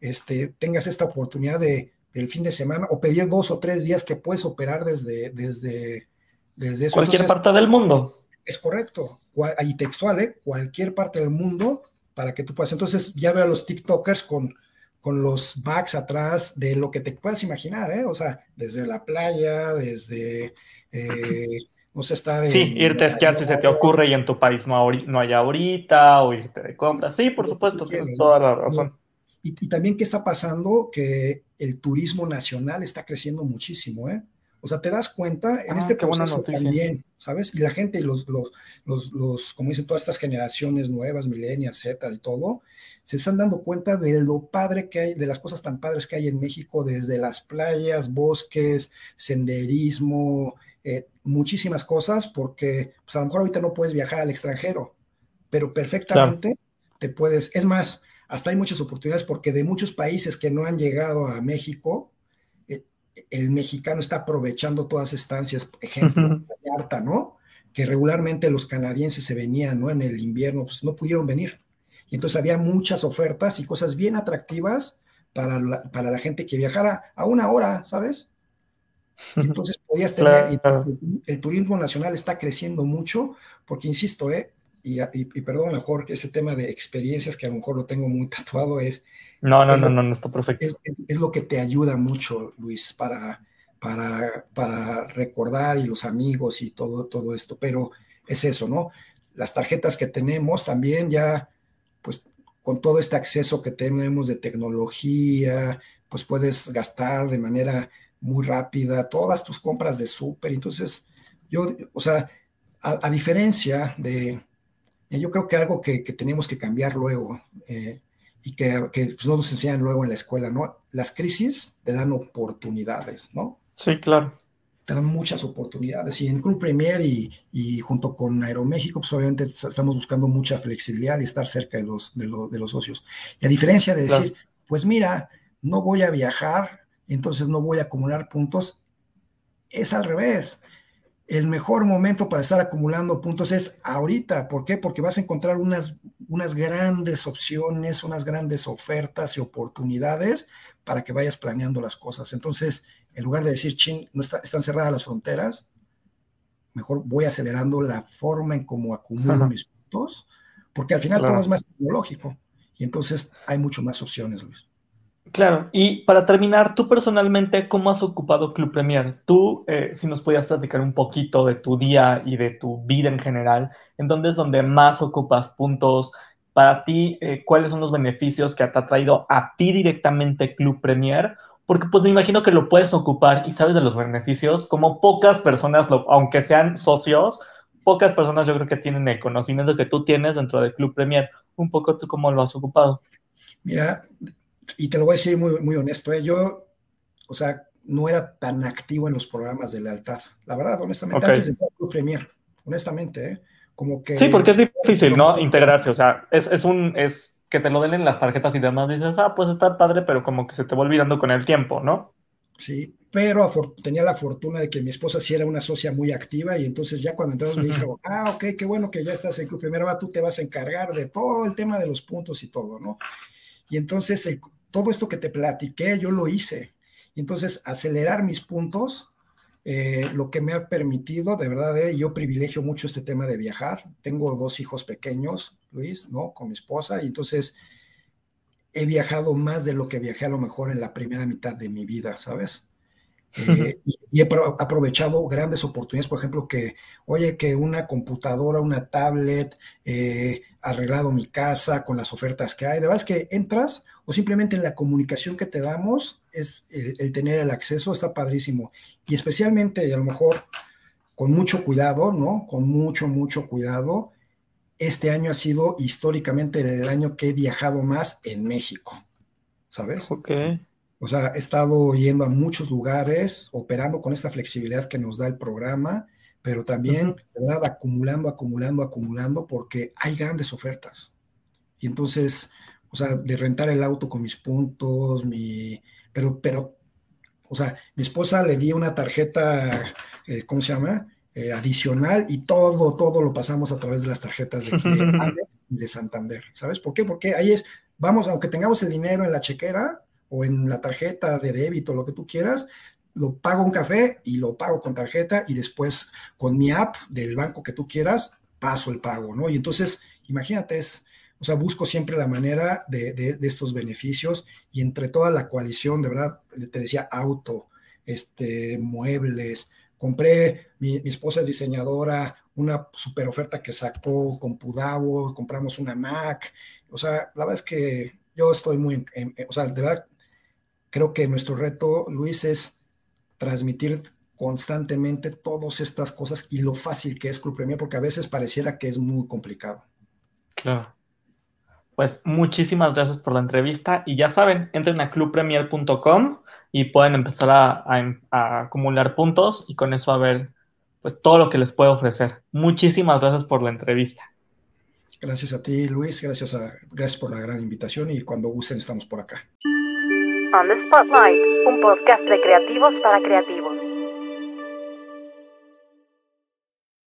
Este, 0.00 0.54
tengas 0.56 0.86
esta 0.86 1.06
oportunidad 1.06 1.58
de 1.58 1.90
el 2.14 2.28
fin 2.28 2.44
de 2.44 2.52
semana 2.52 2.86
o 2.90 3.00
pedir 3.00 3.28
dos 3.28 3.50
o 3.50 3.58
tres 3.58 3.84
días 3.84 4.04
que 4.04 4.14
puedes 4.14 4.44
operar 4.44 4.84
desde, 4.84 5.30
desde, 5.30 6.06
desde 6.54 6.86
eso. 6.86 6.94
Cualquier 6.94 7.22
Entonces, 7.22 7.42
parte 7.42 7.58
del 7.58 7.66
mundo. 7.66 8.14
Es 8.44 8.58
correcto, 8.58 9.18
ahí 9.58 9.76
textual, 9.76 10.20
¿eh? 10.20 10.38
cualquier 10.44 10.94
parte 10.94 11.18
del 11.18 11.30
mundo 11.30 11.82
para 12.14 12.34
que 12.34 12.44
tú 12.44 12.54
puedas. 12.54 12.70
Entonces 12.70 13.14
ya 13.14 13.32
veo 13.32 13.42
a 13.42 13.48
los 13.48 13.66
TikTokers 13.66 14.22
con, 14.22 14.54
con 15.02 15.20
los 15.20 15.60
backs 15.64 15.96
atrás 15.96 16.58
de 16.58 16.76
lo 16.76 16.92
que 16.92 17.00
te 17.00 17.10
puedas 17.10 17.42
imaginar, 17.42 17.90
¿eh? 17.90 18.04
O 18.04 18.14
sea, 18.14 18.46
desde 18.54 18.86
la 18.86 19.04
playa, 19.04 19.74
desde, 19.74 20.54
eh, 20.92 21.58
no 21.92 22.04
sé, 22.04 22.14
estar 22.14 22.46
Sí, 22.46 22.60
en, 22.60 22.76
irte 22.76 23.02
a 23.02 23.06
esquiar 23.08 23.36
si 23.36 23.44
se 23.44 23.56
te 23.56 23.66
ocurre 23.66 24.06
y 24.06 24.12
en 24.14 24.24
tu 24.24 24.38
país 24.38 24.64
no, 24.68 24.88
no 24.92 25.18
hay 25.18 25.32
ahorita, 25.32 26.22
o 26.22 26.32
irte 26.32 26.62
de 26.62 26.76
compras. 26.76 27.16
Sí, 27.16 27.30
por 27.30 27.48
supuesto, 27.48 27.84
tienes 27.84 28.16
toda 28.16 28.38
la 28.38 28.54
razón. 28.54 28.96
Y, 29.42 29.56
y, 29.60 29.68
también 29.68 29.96
qué 29.96 30.04
está 30.04 30.22
pasando, 30.22 30.88
que 30.92 31.42
el 31.58 31.80
turismo 31.80 32.24
nacional 32.24 32.84
está 32.84 33.04
creciendo 33.04 33.42
muchísimo, 33.42 34.08
¿eh? 34.08 34.22
O 34.64 34.68
sea, 34.68 34.80
te 34.80 34.90
das 34.90 35.08
cuenta 35.08 35.64
en 35.64 35.74
ah, 35.74 35.78
este 35.78 35.96
proceso 35.96 36.40
también, 36.40 37.04
¿sabes? 37.18 37.52
Y 37.52 37.58
la 37.58 37.70
gente, 37.70 38.00
los, 38.00 38.28
los, 38.28 38.52
los, 38.84 39.10
los, 39.12 39.52
como 39.54 39.70
dicen 39.70 39.86
todas 39.86 40.02
estas 40.02 40.18
generaciones 40.18 40.88
nuevas, 40.88 41.26
millennials, 41.26 41.80
Z 41.80 42.08
y 42.12 42.18
todo, 42.18 42.62
se 43.02 43.16
están 43.16 43.36
dando 43.36 43.62
cuenta 43.62 43.96
de 43.96 44.20
lo 44.20 44.46
padre 44.46 44.88
que 44.88 45.00
hay, 45.00 45.14
de 45.14 45.26
las 45.26 45.40
cosas 45.40 45.62
tan 45.62 45.80
padres 45.80 46.06
que 46.06 46.14
hay 46.14 46.28
en 46.28 46.38
México, 46.38 46.84
desde 46.84 47.18
las 47.18 47.40
playas, 47.40 48.14
bosques, 48.14 48.92
senderismo, 49.16 50.54
eh, 50.84 51.08
muchísimas 51.24 51.84
cosas, 51.84 52.28
porque 52.28 52.94
pues 53.04 53.16
a 53.16 53.18
lo 53.18 53.24
mejor 53.26 53.40
ahorita 53.40 53.60
no 53.60 53.74
puedes 53.74 53.92
viajar 53.92 54.20
al 54.20 54.30
extranjero, 54.30 54.94
pero 55.50 55.74
perfectamente 55.74 56.54
claro. 56.54 56.96
te 57.00 57.08
puedes, 57.08 57.50
es 57.54 57.64
más, 57.64 58.02
hasta 58.28 58.50
hay 58.50 58.56
muchas 58.56 58.80
oportunidades 58.80 59.24
porque 59.24 59.50
de 59.50 59.64
muchos 59.64 59.92
países 59.92 60.36
que 60.36 60.52
no 60.52 60.66
han 60.66 60.78
llegado 60.78 61.26
a 61.26 61.40
México, 61.40 62.11
el 63.30 63.50
mexicano 63.50 64.00
está 64.00 64.16
aprovechando 64.16 64.86
todas 64.86 65.12
estancias, 65.12 65.68
ejemplo, 65.80 66.42
Vallarta, 66.48 67.00
¿no? 67.00 67.36
Que 67.72 67.86
regularmente 67.86 68.50
los 68.50 68.66
canadienses 68.66 69.24
se 69.24 69.34
venían, 69.34 69.80
¿no? 69.80 69.90
En 69.90 70.02
el 70.02 70.20
invierno, 70.20 70.64
pues 70.64 70.84
no 70.84 70.96
pudieron 70.96 71.26
venir. 71.26 71.60
Y 72.08 72.16
entonces 72.16 72.38
había 72.38 72.58
muchas 72.58 73.04
ofertas 73.04 73.58
y 73.60 73.64
cosas 73.64 73.96
bien 73.96 74.16
atractivas 74.16 75.00
para 75.32 75.58
la, 75.60 75.82
para 75.90 76.10
la 76.10 76.18
gente 76.18 76.44
que 76.44 76.56
viajara 76.56 77.12
a 77.14 77.24
una 77.24 77.50
hora, 77.50 77.84
¿sabes? 77.84 78.30
Entonces 79.36 79.78
podías 79.86 80.14
tener, 80.14 80.60
claro. 80.60 80.84
el, 80.86 81.22
el 81.26 81.40
turismo 81.40 81.76
nacional 81.76 82.14
está 82.14 82.38
creciendo 82.38 82.84
mucho, 82.84 83.36
porque 83.64 83.88
insisto, 83.88 84.30
¿eh? 84.30 84.52
Y, 84.82 85.00
y, 85.00 85.08
y, 85.12 85.40
perdón, 85.42 85.68
a 85.68 85.72
lo 85.72 85.78
mejor 85.78 86.06
ese 86.08 86.28
tema 86.28 86.54
de 86.54 86.70
experiencias 86.70 87.36
que 87.36 87.46
a 87.46 87.48
lo 87.48 87.56
mejor 87.56 87.76
lo 87.76 87.86
tengo 87.86 88.08
muy 88.08 88.26
tatuado 88.28 88.80
es... 88.80 89.04
No, 89.40 89.64
no, 89.64 89.74
es 89.74 89.80
no, 89.80 89.88
lo, 89.88 89.94
no, 89.94 90.02
no, 90.02 90.12
está 90.12 90.30
perfecto. 90.30 90.66
Es, 90.66 90.76
es, 90.84 90.94
es, 91.08 91.18
lo 91.18 91.30
que 91.30 91.42
te 91.42 91.60
ayuda 91.60 91.96
mucho, 91.96 92.52
Luis, 92.58 92.92
para, 92.92 93.44
para, 93.80 94.44
para 94.54 95.08
recordar 95.08 95.78
y 95.78 95.84
los 95.86 96.04
amigos 96.04 96.62
y 96.62 96.70
todo, 96.70 97.06
todo 97.06 97.34
esto, 97.34 97.58
pero 97.58 97.90
es 98.26 98.44
eso, 98.44 98.68
¿no? 98.68 98.90
Las 99.34 99.54
tarjetas 99.54 99.96
que 99.96 100.06
tenemos 100.06 100.64
también 100.64 101.10
ya, 101.10 101.48
pues 102.00 102.22
con 102.62 102.80
todo 102.80 103.00
este 103.00 103.16
acceso 103.16 103.60
que 103.60 103.72
tenemos 103.72 104.28
de 104.28 104.36
tecnología, 104.36 105.80
pues 106.08 106.24
puedes 106.24 106.68
gastar 106.72 107.28
de 107.28 107.38
manera 107.38 107.90
muy 108.20 108.46
rápida 108.46 109.08
todas 109.08 109.42
tus 109.42 109.58
compras 109.58 109.98
de 109.98 110.06
súper. 110.06 110.52
Entonces, 110.52 111.08
yo, 111.50 111.66
o 111.92 112.00
sea, 112.00 112.30
a, 112.80 113.10
diferencia 113.10 113.94
de, 113.98 114.40
yo 115.20 115.30
creo 115.30 115.46
que 115.46 115.56
algo 115.56 115.80
que, 115.80 116.00
tenemos 116.00 116.48
que 116.48 116.58
cambiar 116.58 116.94
luego 116.94 117.40
eh, 117.68 118.00
y 118.42 118.54
que, 118.54 118.88
que 118.92 119.06
pues, 119.06 119.26
no 119.26 119.36
nos 119.36 119.50
enseñan 119.52 119.80
luego 119.80 120.02
en 120.04 120.08
la 120.08 120.14
escuela, 120.14 120.50
¿no? 120.50 120.78
Las 120.90 121.10
crisis 121.10 121.78
te 121.84 121.92
dan 121.92 122.12
oportunidades, 122.12 123.34
¿no? 123.34 123.58
Sí, 123.74 123.98
claro. 124.00 124.38
Te 124.84 124.94
dan 124.94 125.04
muchas 125.04 125.44
oportunidades. 125.44 126.20
Y 126.20 126.28
en 126.28 126.40
Club 126.40 126.58
Premier 126.58 127.00
y, 127.00 127.30
y 127.52 127.78
junto 127.80 128.16
con 128.16 128.42
Aeroméxico, 128.42 129.00
pues 129.00 129.12
obviamente 129.12 129.44
estamos 129.44 129.94
buscando 129.94 130.26
mucha 130.26 130.58
flexibilidad 130.58 131.20
y 131.20 131.24
estar 131.24 131.46
cerca 131.46 131.78
de 131.78 131.84
los, 131.84 132.16
de, 132.16 132.26
de 132.50 132.58
los 132.58 132.70
socios. 132.70 133.04
Y 133.40 133.46
a 133.46 133.48
diferencia 133.48 133.94
de 133.94 134.02
decir, 134.02 134.34
pues 134.66 134.84
mira, 134.84 135.28
no 135.60 135.82
voy 135.82 136.02
a 136.02 136.10
viajar, 136.10 136.80
entonces 137.06 137.48
no 137.48 137.60
voy 137.60 137.78
a 137.78 137.82
acumular 137.82 138.28
puntos, 138.28 138.82
es 139.70 139.92
al 139.92 140.04
revés. 140.04 140.58
El 141.26 141.46
mejor 141.46 141.84
momento 141.84 142.28
para 142.28 142.42
estar 142.42 142.60
acumulando 142.60 143.20
puntos 143.20 143.52
es 143.52 143.80
ahorita. 143.84 144.48
¿Por 144.48 144.64
qué? 144.64 144.76
Porque 144.76 145.00
vas 145.00 145.16
a 145.16 145.20
encontrar 145.20 145.56
unas, 145.56 145.96
unas 146.28 146.54
grandes 146.54 147.26
opciones, 147.26 148.04
unas 148.04 148.24
grandes 148.24 148.66
ofertas 148.66 149.36
y 149.36 149.40
oportunidades 149.40 150.46
para 150.84 151.04
que 151.04 151.12
vayas 151.12 151.38
planeando 151.38 151.80
las 151.80 151.96
cosas. 151.96 152.32
Entonces, 152.32 152.84
en 153.14 153.24
lugar 153.24 153.44
de 153.44 153.52
decir, 153.52 153.76
chin, 153.76 154.08
no 154.12 154.22
están 154.22 154.62
cerradas 154.62 154.92
las 154.92 155.04
fronteras, 155.04 155.68
mejor 156.74 157.02
voy 157.04 157.24
acelerando 157.24 157.82
la 157.82 158.02
forma 158.02 158.54
en 158.54 158.64
cómo 158.64 158.94
acumulo 158.94 159.46
mis 159.46 159.64
puntos, 159.64 160.26
porque 160.72 160.94
al 160.94 161.00
final 161.00 161.22
todo 161.22 161.40
es 161.40 161.48
más 161.48 161.64
tecnológico 161.64 162.36
y 162.76 162.84
entonces 162.84 163.30
hay 163.46 163.58
mucho 163.58 163.82
más 163.82 164.02
opciones, 164.02 164.42
Luis. 164.42 164.68
Claro, 165.32 165.70
y 165.72 166.04
para 166.04 166.26
terminar, 166.26 166.74
tú 166.74 166.88
personalmente, 166.88 167.66
¿cómo 167.66 167.90
has 167.90 168.02
ocupado 168.02 168.52
Club 168.52 168.70
Premier? 168.70 169.22
Tú, 169.24 169.64
eh, 169.66 169.90
si 169.94 170.06
nos 170.06 170.20
podías 170.20 170.46
platicar 170.46 170.82
un 170.82 170.92
poquito 170.92 171.46
de 171.46 171.54
tu 171.54 171.78
día 171.78 172.22
y 172.26 172.36
de 172.36 172.50
tu 172.50 172.84
vida 172.84 173.08
en 173.08 173.18
general, 173.18 173.70
¿en 173.96 174.08
dónde 174.08 174.28
es 174.28 174.36
donde 174.36 174.62
más 174.62 175.00
ocupas 175.00 175.54
puntos? 175.56 176.12
Para 176.52 176.84
ti, 176.84 177.16
eh, 177.22 177.44
¿cuáles 177.46 177.70
son 177.70 177.80
los 177.80 177.90
beneficios 177.90 178.54
que 178.54 178.66
te 178.66 178.78
ha 178.78 178.84
traído 178.84 179.24
a 179.30 179.54
ti 179.56 179.72
directamente 179.72 180.54
Club 180.54 180.80
Premier? 180.80 181.36
porque 181.64 181.86
pues 181.90 182.02
me 182.02 182.10
imagino 182.10 182.42
que 182.42 182.50
lo 182.50 182.68
puedes 182.68 182.92
ocupar 182.92 183.44
y 183.46 183.52
sabes 183.52 183.74
de 183.74 183.80
los 183.80 183.96
beneficios, 183.96 184.66
como 184.66 185.00
pocas 185.00 185.40
personas, 185.40 185.88
aunque 186.08 186.42
sean 186.42 186.76
socios, 186.76 187.40
pocas 187.84 188.12
personas 188.12 188.46
yo 188.46 188.54
creo 188.54 188.66
que 188.66 188.76
tienen 188.76 189.08
el 189.08 189.20
conocimiento 189.20 189.76
que 189.76 189.86
tú 189.86 190.04
tienes 190.04 190.36
dentro 190.36 190.60
del 190.60 190.74
Club 190.74 190.94
Premier. 190.94 191.30
Un 191.56 191.70
poco 191.70 191.96
tú 191.96 192.06
cómo 192.06 192.30
lo 192.32 192.42
has 192.42 192.54
ocupado. 192.56 193.00
Mira, 193.62 194.04
y 194.76 194.88
te 194.88 194.98
lo 194.98 195.04
voy 195.04 195.14
a 195.14 195.16
decir 195.16 195.36
muy, 195.36 195.60
muy 195.60 195.76
honesto, 195.76 196.12
¿eh? 196.12 196.22
yo, 196.22 196.66
o 197.28 197.34
sea, 197.34 197.68
no 197.84 198.08
era 198.08 198.36
tan 198.38 198.64
activo 198.64 199.08
en 199.08 199.14
los 199.14 199.26
programas 199.26 199.72
de 199.72 199.80
lealtad. 199.80 200.20
La 200.46 200.56
verdad, 200.56 200.80
honestamente, 200.80 201.26
antes 201.26 201.46
de 201.46 201.56
Club 201.76 201.90
Premier, 201.90 202.28
honestamente, 202.64 203.32
¿eh? 203.32 203.42
como 203.74 204.02
que... 204.02 204.16
Sí, 204.16 204.28
porque 204.28 204.52
es 204.52 204.56
difícil, 204.56 205.16
¿no? 205.16 205.38
Integrarse, 205.38 205.90
o 205.90 205.94
sea, 205.94 206.26
es, 206.30 206.46
es 206.46 206.64
un... 206.64 206.94
Es, 206.96 207.38
que 207.52 207.60
te 207.60 207.68
lo 207.68 207.82
den 207.82 207.92
en 207.92 208.04
las 208.06 208.18
tarjetas 208.18 208.54
y 208.54 208.60
demás, 208.60 208.88
dices, 208.88 209.18
ah, 209.18 209.34
pues 209.34 209.50
está 209.50 209.76
padre, 209.76 210.00
pero 210.02 210.22
como 210.22 210.46
que 210.46 210.54
se 210.54 210.64
te 210.64 210.74
va 210.74 210.80
olvidando 210.80 211.18
con 211.18 211.30
el 211.30 211.44
tiempo, 211.44 211.80
¿no? 211.80 212.14
Sí, 212.56 212.96
pero 213.10 213.50
tenía 213.82 214.02
la 214.02 214.14
fortuna 214.14 214.60
de 214.60 214.70
que 214.70 214.80
mi 214.80 214.88
esposa 214.88 215.20
sí 215.20 215.34
era 215.34 215.44
una 215.44 215.60
socia 215.60 215.92
muy 215.92 216.12
activa 216.12 216.56
y 216.56 216.64
entonces 216.64 217.02
ya 217.02 217.14
cuando 217.14 217.34
entramos 217.34 217.58
me 217.58 217.64
dijo, 217.64 218.00
ah, 218.04 218.30
ok, 218.34 218.44
qué 218.56 218.64
bueno 218.64 218.90
que 218.90 219.04
ya 219.04 219.12
estás 219.12 219.38
en 219.38 219.48
Club 219.48 219.60
Primero, 219.60 219.86
tú 219.98 220.10
te 220.10 220.22
vas 220.22 220.38
a 220.38 220.42
encargar 220.42 220.94
de 220.94 221.06
todo 221.06 221.44
el 221.44 221.54
tema 221.54 221.78
de 221.78 221.86
los 221.86 222.00
puntos 222.00 222.42
y 222.42 222.48
todo, 222.48 222.80
¿no? 222.80 222.98
Y 223.72 223.78
entonces 223.78 224.28
todo 224.70 224.90
esto 224.90 225.08
que 225.08 225.16
te 225.16 225.30
platiqué, 225.30 225.98
yo 225.98 226.10
lo 226.10 226.28
hice. 226.28 226.74
Y 227.14 227.20
entonces 227.20 227.62
acelerar 227.64 228.22
mis 228.22 228.42
puntos 228.42 229.08
eh, 229.64 230.10
lo 230.12 230.30
que 230.30 230.42
me 230.42 230.52
ha 230.52 230.68
permitido, 230.68 231.36
de 231.36 231.48
verdad, 231.48 231.78
eh, 231.78 231.96
yo 231.96 232.12
privilegio 232.12 232.60
mucho 232.60 232.86
este 232.86 233.00
tema 233.00 233.26
de 233.26 233.38
viajar. 233.38 233.90
Tengo 234.02 234.36
dos 234.36 234.60
hijos 234.60 234.84
pequeños, 234.84 235.56
Luis, 235.70 236.10
¿no? 236.10 236.34
Con 236.34 236.48
mi 236.48 236.52
esposa, 236.52 237.02
y 237.02 237.06
entonces 237.06 237.54
he 238.74 238.84
viajado 238.84 239.32
más 239.32 239.64
de 239.64 239.72
lo 239.72 239.88
que 239.88 240.00
viajé 240.00 240.26
a 240.26 240.30
lo 240.30 240.38
mejor 240.38 240.70
en 240.70 240.78
la 240.78 240.92
primera 240.92 241.24
mitad 241.24 241.54
de 241.54 241.70
mi 241.70 241.86
vida, 241.86 242.20
¿sabes? 242.20 242.66
Eh, 243.48 243.80
y, 243.86 244.20
he 244.20 244.28
aprovechado 244.58 245.26
grandes 245.28 245.64
oportunidades, 245.64 246.08
por 246.08 246.18
ejemplo, 246.18 246.46
que, 246.46 246.76
oye, 247.06 247.38
que 247.38 247.56
una 247.56 247.86
computadora, 247.86 248.60
una 248.60 248.90
tablet, 248.90 249.56
eh, 249.86 250.42
arreglado 250.62 251.10
mi 251.10 251.26
casa 251.26 251.84
con 251.84 251.96
las 251.96 252.12
ofertas 252.12 252.54
que 252.54 252.66
hay. 252.66 252.74
De 252.74 252.86
verdad 252.86 252.96
es 252.96 253.04
que 253.04 253.28
entras 253.30 253.84
o 254.04 254.12
simplemente 254.12 254.56
en 254.56 254.62
la 254.62 254.74
comunicación 254.74 255.36
que 255.36 255.46
te 255.46 255.60
damos, 255.60 256.22
es 256.32 256.64
el, 256.70 257.12
tener 257.12 257.40
el 257.40 257.50
acceso, 257.50 257.92
está 257.92 258.14
padrísimo. 258.14 258.72
Y 259.06 259.14
especialmente, 259.14 259.86
y 259.86 259.92
a 259.92 259.96
lo 259.96 260.04
mejor 260.04 260.44
con 261.14 261.32
mucho 261.32 261.64
cuidado, 261.64 262.12
¿no? 262.12 262.46
Con 262.48 262.68
mucho, 262.68 263.06
mucho 263.08 263.48
cuidado. 263.48 264.12
Este 264.78 265.10
año 265.10 265.30
ha 265.30 265.34
sido 265.34 265.76
históricamente 265.78 266.60
el 266.60 266.88
año 266.88 267.16
que 267.16 267.28
he 267.28 267.32
viajado 267.32 267.82
más 267.82 268.18
en 268.24 268.44
México, 268.44 269.04
¿sabes? 269.68 270.10
Ok. 270.10 270.30
O 270.98 271.08
sea, 271.08 271.32
he 271.34 271.38
estado 271.38 271.94
yendo 271.94 272.24
a 272.24 272.28
muchos 272.28 272.70
lugares, 272.70 273.48
operando 273.52 274.00
con 274.00 274.12
esta 274.12 274.30
flexibilidad 274.30 274.86
que 274.86 274.98
nos 274.98 275.18
da 275.18 275.26
el 275.26 275.36
programa, 275.36 276.06
pero 276.42 276.64
también, 276.64 277.14
verdad, 277.34 277.64
acumulando, 277.64 278.28
acumulando, 278.28 278.82
acumulando, 278.82 279.46
porque 279.46 279.92
hay 279.96 280.16
grandes 280.16 280.52
ofertas. 280.52 281.14
Y 281.78 281.86
entonces, 281.86 282.50
o 282.90 282.96
sea, 282.96 283.14
de 283.14 283.36
rentar 283.36 283.70
el 283.70 283.82
auto 283.82 284.08
con 284.08 284.22
mis 284.22 284.36
puntos, 284.36 285.24
mi, 285.24 285.80
pero, 286.12 286.40
pero, 286.40 286.76
o 287.48 287.54
sea, 287.54 287.76
mi 287.94 288.02
esposa 288.02 288.42
le 288.44 288.56
di 288.56 288.72
una 288.72 288.94
tarjeta, 288.94 289.82
eh, 290.26 290.42
¿cómo 290.44 290.60
se 290.60 290.72
llama? 290.72 291.06
Eh, 291.34 291.52
adicional 291.52 292.26
y 292.28 292.38
todo, 292.38 292.94
todo 292.96 293.22
lo 293.22 293.32
pasamos 293.32 293.72
a 293.72 293.78
través 293.78 294.02
de 294.02 294.08
las 294.08 294.20
tarjetas 294.20 294.64
de, 294.64 294.76
de, 294.76 295.34
de 295.68 295.88
Santander, 295.88 296.44
¿sabes? 296.52 296.80
¿Por 296.80 296.92
qué? 296.92 297.04
Porque 297.04 297.34
ahí 297.34 297.52
es, 297.52 297.64
vamos, 297.98 298.26
aunque 298.28 298.48
tengamos 298.48 298.82
el 298.82 298.90
dinero 298.90 299.24
en 299.24 299.32
la 299.32 299.40
chequera, 299.40 300.02
o 300.34 300.46
en 300.46 300.66
la 300.66 300.80
tarjeta 300.80 301.38
de 301.38 301.52
débito, 301.52 301.92
lo 301.92 302.06
que 302.06 302.12
tú 302.12 302.26
quieras, 302.26 302.66
lo 303.14 303.34
pago 303.36 303.62
un 303.62 303.70
café 303.70 304.20
y 304.24 304.36
lo 304.36 304.56
pago 304.56 304.80
con 304.80 304.94
tarjeta 304.94 305.44
y 305.46 305.54
después 305.54 306.08
con 306.36 306.56
mi 306.56 306.70
app 306.70 306.96
del 307.08 307.36
banco 307.36 307.62
que 307.62 307.72
tú 307.72 307.86
quieras, 307.86 308.32
paso 308.58 308.90
el 308.90 309.00
pago, 309.00 309.34
¿no? 309.34 309.48
Y 309.48 309.56
entonces, 309.56 310.00
imagínate, 310.28 310.78
es, 310.78 311.04
o 311.38 311.44
sea, 311.44 311.56
busco 311.56 311.84
siempre 311.84 312.16
la 312.16 312.28
manera 312.28 312.84
de, 312.88 313.36
estos 313.42 313.74
beneficios 313.74 314.46
y 314.70 314.80
entre 314.80 315.08
toda 315.08 315.30
la 315.30 315.48
coalición, 315.48 316.00
de 316.00 316.08
verdad, 316.08 316.40
te 316.70 316.80
decía 316.80 317.08
auto, 317.10 317.68
este, 318.06 318.78
muebles, 318.78 319.68
compré, 319.98 320.68
mi, 320.78 320.96
esposa 321.04 321.40
es 321.40 321.46
diseñadora, 321.46 322.36
una 322.54 322.88
super 322.92 323.28
oferta 323.28 323.62
que 323.62 323.72
sacó 323.72 324.38
con 324.38 324.58
Pudavo, 324.58 325.34
compramos 325.34 325.78
una 325.78 325.94
Mac, 325.94 326.52
o 326.90 326.98
sea, 326.98 327.32
la 327.34 327.44
verdad 327.44 327.54
es 327.54 327.62
que 327.62 328.18
yo 328.36 328.52
estoy 328.52 328.76
muy, 328.76 329.04
o 329.48 329.52
sea, 329.52 329.66
de 329.66 329.80
verdad, 329.80 330.06
creo 330.90 331.12
que 331.12 331.26
nuestro 331.26 331.56
reto, 331.56 332.06
Luis, 332.08 332.44
es 332.44 332.81
transmitir 333.42 334.02
constantemente 334.36 335.30
todas 335.30 335.80
estas 335.80 336.12
cosas 336.12 336.46
y 336.50 336.62
lo 336.62 336.74
fácil 336.74 337.18
que 337.18 337.28
es 337.28 337.40
Club 337.40 337.56
Premier, 337.56 337.76
porque 337.76 337.96
a 337.96 338.00
veces 338.00 338.28
pareciera 338.28 338.78
que 338.78 338.86
es 338.86 338.98
muy 338.98 339.26
complicado. 339.26 339.82
Claro. 340.54 340.94
Pues 341.96 342.20
muchísimas 342.24 342.94
gracias 342.94 343.18
por 343.18 343.32
la 343.32 343.40
entrevista 343.40 344.04
y 344.06 344.14
ya 344.14 344.28
saben, 344.28 344.70
entren 344.72 345.00
a 345.00 345.10
clubpremier.com 345.10 346.38
y 346.70 346.84
pueden 346.84 347.16
empezar 347.16 347.50
a, 347.50 348.60
acumular 348.60 349.16
puntos 349.16 349.64
y 349.66 349.74
con 349.74 349.92
eso 349.92 350.12
a 350.12 350.18
ver 350.18 350.50
pues 351.00 351.20
todo 351.20 351.38
lo 351.38 351.50
que 351.50 351.58
les 351.58 351.72
puedo 351.72 351.90
ofrecer. 351.90 352.42
Muchísimas 352.52 353.20
gracias 353.20 353.44
por 353.44 353.60
la 353.60 353.70
entrevista. 353.70 354.22
Gracias 355.20 355.52
a 355.52 355.60
ti, 355.60 355.88
Luis, 355.88 356.22
gracias, 356.22 356.54
a, 356.54 356.74
gracias 356.92 357.20
por 357.20 357.32
la 357.32 357.40
gran 357.40 357.58
invitación 357.58 358.08
y 358.12 358.20
cuando 358.22 358.48
gusten 358.50 358.78
estamos 358.78 359.04
por 359.04 359.18
acá. 359.18 359.44
On 360.54 360.68
the 360.68 360.76
Spotlight, 360.84 361.40
un 361.66 361.80
podcast 361.80 362.24
de 362.24 362.38
creativos 362.38 362.94
para 363.02 363.20
creativos. 363.20 363.91